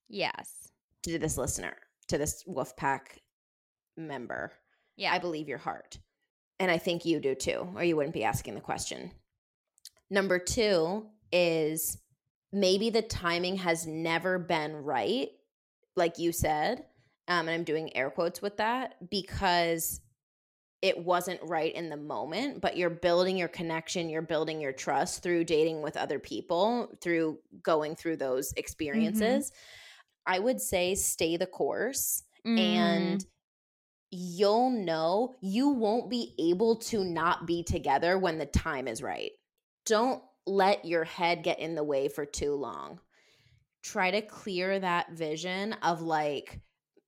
[0.08, 0.72] Yes.
[1.04, 1.76] To this listener,
[2.10, 3.20] to this Wolfpack
[3.98, 4.52] member.
[4.98, 5.14] Yeah.
[5.14, 5.98] I believe your heart.
[6.60, 9.12] And I think you do too, or you wouldn't be asking the question.
[10.10, 11.98] Number two is
[12.52, 15.30] maybe the timing has never been right,
[15.96, 16.84] like you said.
[17.28, 20.02] Um, and I'm doing air quotes with that because
[20.82, 25.22] it wasn't right in the moment, but you're building your connection, you're building your trust
[25.22, 28.60] through dating with other people, through going through those mm-hmm.
[28.60, 29.52] experiences.
[29.52, 29.60] Mm-hmm.
[30.30, 32.60] I would say stay the course mm.
[32.60, 33.26] and
[34.12, 39.32] you'll know you won't be able to not be together when the time is right.
[39.88, 43.00] Don't let your head get in the way for too long.
[43.82, 46.62] Try to clear that vision of like,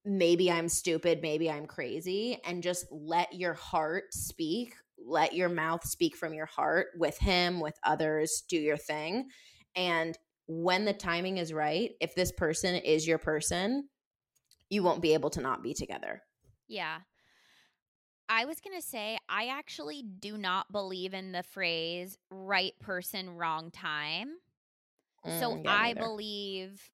[0.04, 4.74] maybe I'm stupid, maybe I'm crazy, and just let your heart speak.
[4.98, 9.30] Let your mouth speak from your heart with him, with others, do your thing.
[9.76, 10.18] And
[10.54, 13.88] when the timing is right, if this person is your person,
[14.70, 16.22] you won't be able to not be together.
[16.68, 16.98] Yeah.
[18.28, 23.30] I was going to say, I actually do not believe in the phrase right person,
[23.30, 24.32] wrong time.
[25.26, 26.92] Mm, so I believe,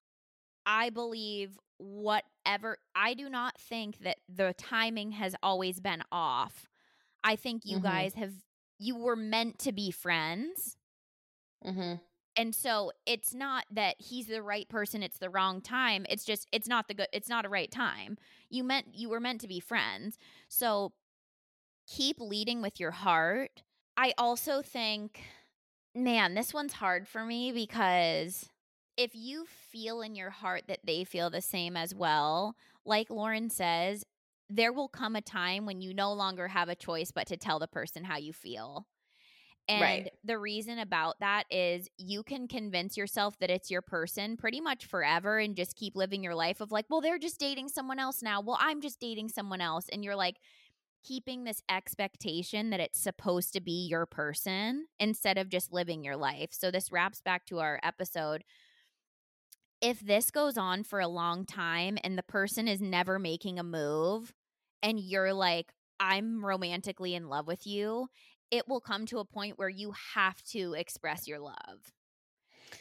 [0.65, 6.67] I believe whatever, I do not think that the timing has always been off.
[7.23, 7.87] I think you mm-hmm.
[7.87, 8.33] guys have,
[8.77, 10.77] you were meant to be friends.
[11.65, 11.95] Mm-hmm.
[12.37, 16.05] And so it's not that he's the right person, it's the wrong time.
[16.07, 18.17] It's just, it's not the good, it's not a right time.
[18.49, 20.19] You meant, you were meant to be friends.
[20.47, 20.93] So
[21.87, 23.63] keep leading with your heart.
[23.97, 25.23] I also think,
[25.95, 28.47] man, this one's hard for me because
[28.97, 33.49] if you feel in your heart that they feel the same as well, like Lauren
[33.49, 34.05] says,
[34.49, 37.57] there will come a time when you no longer have a choice but to tell
[37.57, 38.85] the person how you feel.
[39.69, 40.11] And right.
[40.23, 44.85] the reason about that is you can convince yourself that it's your person pretty much
[44.85, 48.23] forever and just keep living your life of like, well, they're just dating someone else
[48.23, 48.39] now.
[48.39, 49.87] Well, I'm just dating someone else.
[49.91, 50.37] And you're like,
[51.03, 56.17] keeping this expectation that it's supposed to be your person instead of just living your
[56.17, 56.49] life.
[56.51, 58.43] So this wraps back to our episode.
[59.79, 63.63] If this goes on for a long time and the person is never making a
[63.63, 64.33] move
[64.83, 68.07] and you're like, I'm romantically in love with you,
[68.51, 71.91] it will come to a point where you have to express your love.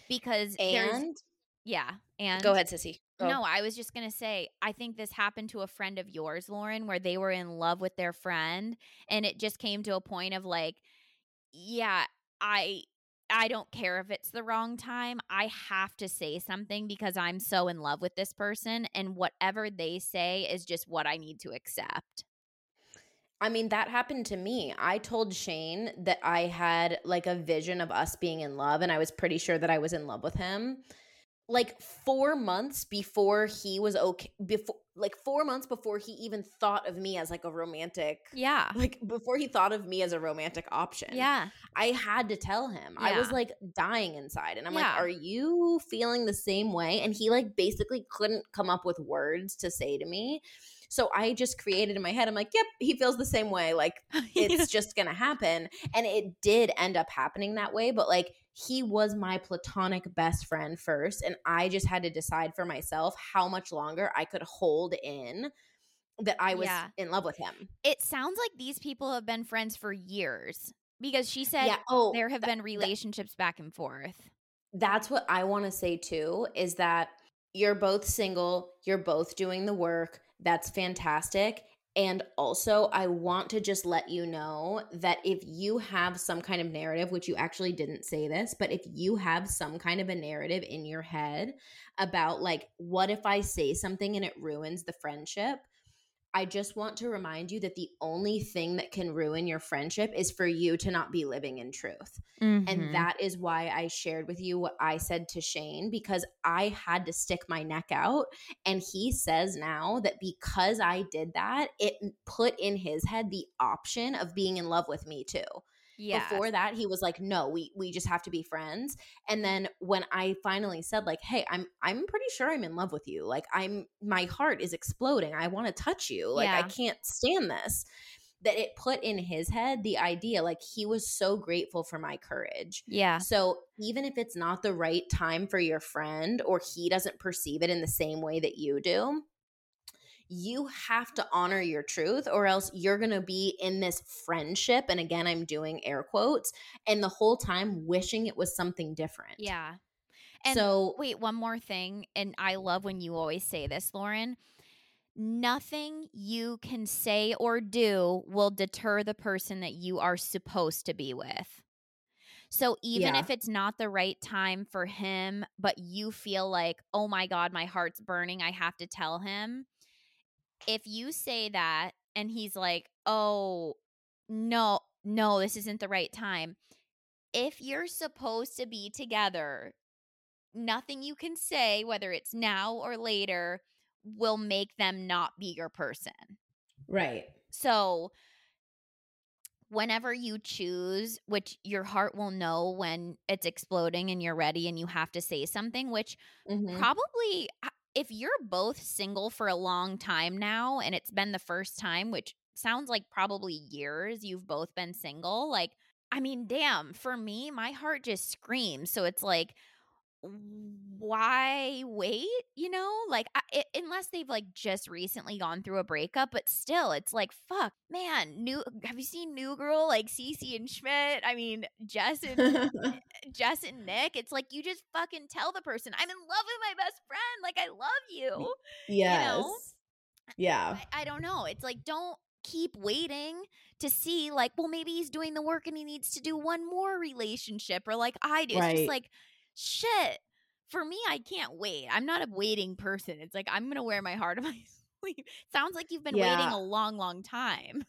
[0.08, 1.16] Because and
[1.64, 3.00] yeah, and go ahead, Sissy.
[3.18, 3.28] Go.
[3.28, 6.08] No, I was just going to say, I think this happened to a friend of
[6.08, 8.76] yours, Lauren, where they were in love with their friend.
[9.08, 10.76] And it just came to a point of like,
[11.52, 12.04] yeah,
[12.40, 12.82] I.
[13.28, 15.18] I don't care if it's the wrong time.
[15.28, 19.68] I have to say something because I'm so in love with this person, and whatever
[19.68, 22.22] they say is just what I need to accept.
[23.40, 24.74] I mean, that happened to me.
[24.78, 28.90] I told Shane that I had like a vision of us being in love, and
[28.90, 30.78] I was pretty sure that I was in love with him.
[31.48, 36.88] Like four months before he was okay, before like four months before he even thought
[36.88, 38.70] of me as like a romantic, Yeah.
[38.74, 41.10] like before he thought of me as a romantic option.
[41.12, 41.48] Yeah.
[41.76, 42.94] I had to tell him.
[42.96, 44.56] I was like dying inside.
[44.56, 44.92] And I'm Yeah.
[44.92, 47.00] like, are you feeling the same way?
[47.02, 50.40] And he like basically couldn't come up with words to say to me.
[50.88, 53.74] So I just created in my head, I'm like, yep, he feels the same way.
[53.74, 53.94] Like
[54.34, 55.68] it's just going to happen.
[55.94, 57.90] And it did end up happening that way.
[57.90, 61.22] But like he was my platonic best friend first.
[61.22, 65.50] And I just had to decide for myself how much longer I could hold in
[66.20, 66.86] that I was Yeah.
[66.96, 67.68] in love with him.
[67.84, 71.76] it sounds like these people have been friends for years because she said yeah.
[71.90, 74.16] Oh, there have that- been relationships back and forth.
[74.72, 77.08] that's what I want to say too is that
[77.52, 80.20] you're both single, you're both doing the work.
[80.40, 81.64] That's fantastic.
[81.94, 86.60] And also, I want to just let you know that if you have some kind
[86.60, 90.10] of narrative, which you actually didn't say this, but if you have some kind of
[90.10, 91.54] a narrative in your head
[91.96, 95.58] about, like, what if I say something and it ruins the friendship?
[96.36, 100.12] I just want to remind you that the only thing that can ruin your friendship
[100.14, 102.20] is for you to not be living in truth.
[102.42, 102.68] Mm-hmm.
[102.68, 106.76] And that is why I shared with you what I said to Shane because I
[106.86, 108.26] had to stick my neck out.
[108.66, 111.94] And he says now that because I did that, it
[112.26, 115.40] put in his head the option of being in love with me too.
[115.98, 116.28] Yeah.
[116.28, 118.96] Before that, he was like, "No, we we just have to be friends."
[119.28, 122.92] And then when I finally said like, "Hey, I'm I'm pretty sure I'm in love
[122.92, 123.26] with you.
[123.26, 125.34] Like I'm my heart is exploding.
[125.34, 126.30] I want to touch you.
[126.30, 127.84] Like I can't stand this."
[128.42, 132.16] That it put in his head the idea like he was so grateful for my
[132.18, 132.84] courage.
[132.86, 133.18] yeah.
[133.18, 137.62] So even if it's not the right time for your friend or he doesn't perceive
[137.62, 139.22] it in the same way that you do,
[140.28, 144.86] you have to honor your truth or else you're going to be in this friendship
[144.88, 146.52] and again I'm doing air quotes
[146.86, 149.36] and the whole time wishing it was something different.
[149.38, 149.74] Yeah.
[150.44, 152.06] And so Wait, one more thing.
[152.14, 154.36] And I love when you always say this, Lauren.
[155.18, 160.94] Nothing you can say or do will deter the person that you are supposed to
[160.94, 161.62] be with.
[162.50, 163.20] So even Yeah.
[163.20, 167.52] if it's not the right time for him, but you feel like, oh my God,
[167.52, 169.66] my heart's burning, I have to tell him.
[170.66, 173.74] If you say that and he's like, oh,
[174.28, 176.56] no, no, this isn't the right time.
[177.32, 179.74] If you're supposed to be together,
[180.54, 183.62] nothing you can say, whether it's now or later,
[184.04, 186.12] will make them not be your person.
[186.88, 187.26] right.
[187.50, 188.12] So,
[189.68, 194.78] whenever you choose, which your heart will know when it's exploding and you're ready and
[194.78, 196.86] you have to say something, which Mhm.
[196.86, 197.48] probably
[197.96, 202.12] if you're both single for a long time now and it's been the first time,
[202.12, 205.72] which sounds like probably years you've both been single, like,
[206.12, 208.90] I mean, damn, for me, my heart just screams.
[208.92, 209.54] So it's like,
[210.98, 212.26] why wait?
[212.54, 216.48] You know, like I, it, unless they've like just recently gone through a breakup, but
[216.48, 218.42] still, it's like fuck, man.
[218.42, 221.22] New, have you seen New Girl like Cece and Schmidt?
[221.24, 222.40] I mean, Jess and
[222.84, 222.92] eh,
[223.32, 224.16] Jess and Nick.
[224.16, 227.20] It's like you just fucking tell the person I'm in love with my best friend.
[227.42, 228.52] Like I love you.
[228.88, 229.26] yes.
[229.26, 229.54] know?
[230.36, 230.76] Yeah.
[230.92, 231.44] I, I don't know.
[231.44, 233.42] It's like don't keep waiting
[233.80, 236.68] to see like, well, maybe he's doing the work and he needs to do one
[236.68, 238.56] more relationship or like I do.
[238.56, 239.10] It's just like
[239.56, 240.18] shit.
[240.70, 241.86] For me, I can't wait.
[241.90, 243.16] I'm not a waiting person.
[243.20, 244.56] It's like I'm gonna wear my heart on my
[245.00, 245.24] sleeve.
[245.52, 247.84] Sounds like you've been waiting a long, long time.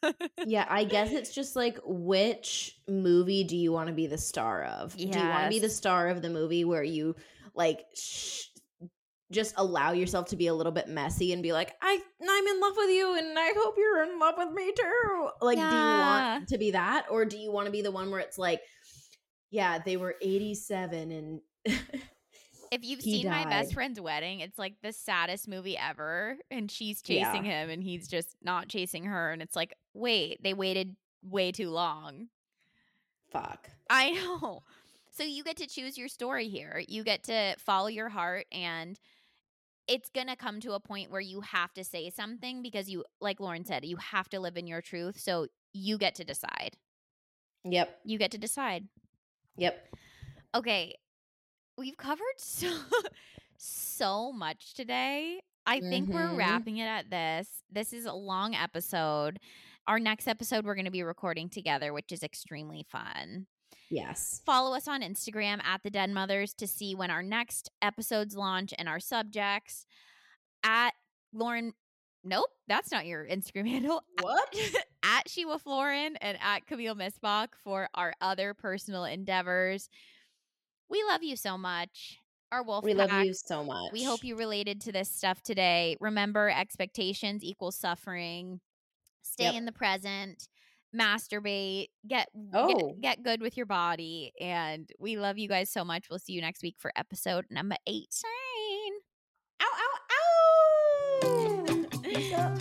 [0.45, 4.63] yeah, I guess it's just like which movie do you want to be the star
[4.63, 4.95] of?
[4.95, 7.15] Do you want to be the star of the movie where you
[7.55, 8.45] like sh-
[9.32, 12.61] just allow yourself to be a little bit messy and be like, I I'm in
[12.61, 15.30] love with you and I hope you're in love with me too.
[15.41, 18.10] Like, do you want to be that or do you want to be the one
[18.11, 18.61] where it's like,
[19.49, 21.41] yeah, they were 87 and
[22.72, 26.38] if you've He seen my best friend's wedding, it's like the saddest movie ever.
[26.52, 27.31] And she's Yeah.
[27.31, 29.31] chasing him and he's just not chasing her.
[29.31, 32.27] And it's like, wait, they waited way too long.
[33.31, 33.69] fuck.
[33.89, 34.64] I know.
[35.11, 36.81] So you get to choose your story here.
[36.88, 38.99] You get to follow your heart and
[39.88, 43.03] it's going to come to a point where you have to say something because you
[43.22, 45.19] like Lauren said, you have to live in your truth.
[45.19, 46.77] So you get to decide.
[47.64, 47.99] Yep.
[48.06, 48.88] You get to decide.
[49.57, 49.95] Yep.
[50.56, 50.95] Okay.
[51.78, 52.72] We've covered so
[53.58, 55.40] so much today.
[55.66, 56.38] I think we're Mhm.
[56.38, 57.64] wrapping it at this.
[57.70, 59.40] This is a long episode.
[59.88, 63.48] Our next episode we're going to be recording together, which is extremely fun.
[63.90, 64.41] Yes.
[64.45, 68.74] Follow us on Instagram at the Den Mothers to see when our next episodes launch
[68.78, 69.86] and our subjects.
[70.64, 70.91] At
[71.34, 71.74] Lauren
[72.24, 74.04] Nope, that's not your Instagram handle.
[74.22, 74.54] What?
[75.04, 79.90] at Shewolf Lauren and at Camille Missbach for our other personal endeavors.
[80.89, 82.18] We love you so much.
[82.51, 82.85] Our wolf.
[82.85, 83.11] we pack.
[83.11, 83.91] love you so much.
[83.91, 85.97] We hope you related to this stuff today.
[85.99, 88.61] Remember, expectations equal suffering.
[89.22, 89.53] Stay Yep.
[89.55, 90.47] in the present.
[90.95, 91.88] Masturbate.
[92.07, 92.93] Get, Oh.
[92.93, 94.31] get get good with your body.
[94.39, 96.09] And we love you guys so much.
[96.09, 98.93] We'll see you next week for episode number eighteen.
[99.61, 99.97] Ow, ow,
[101.26, 102.56] ow.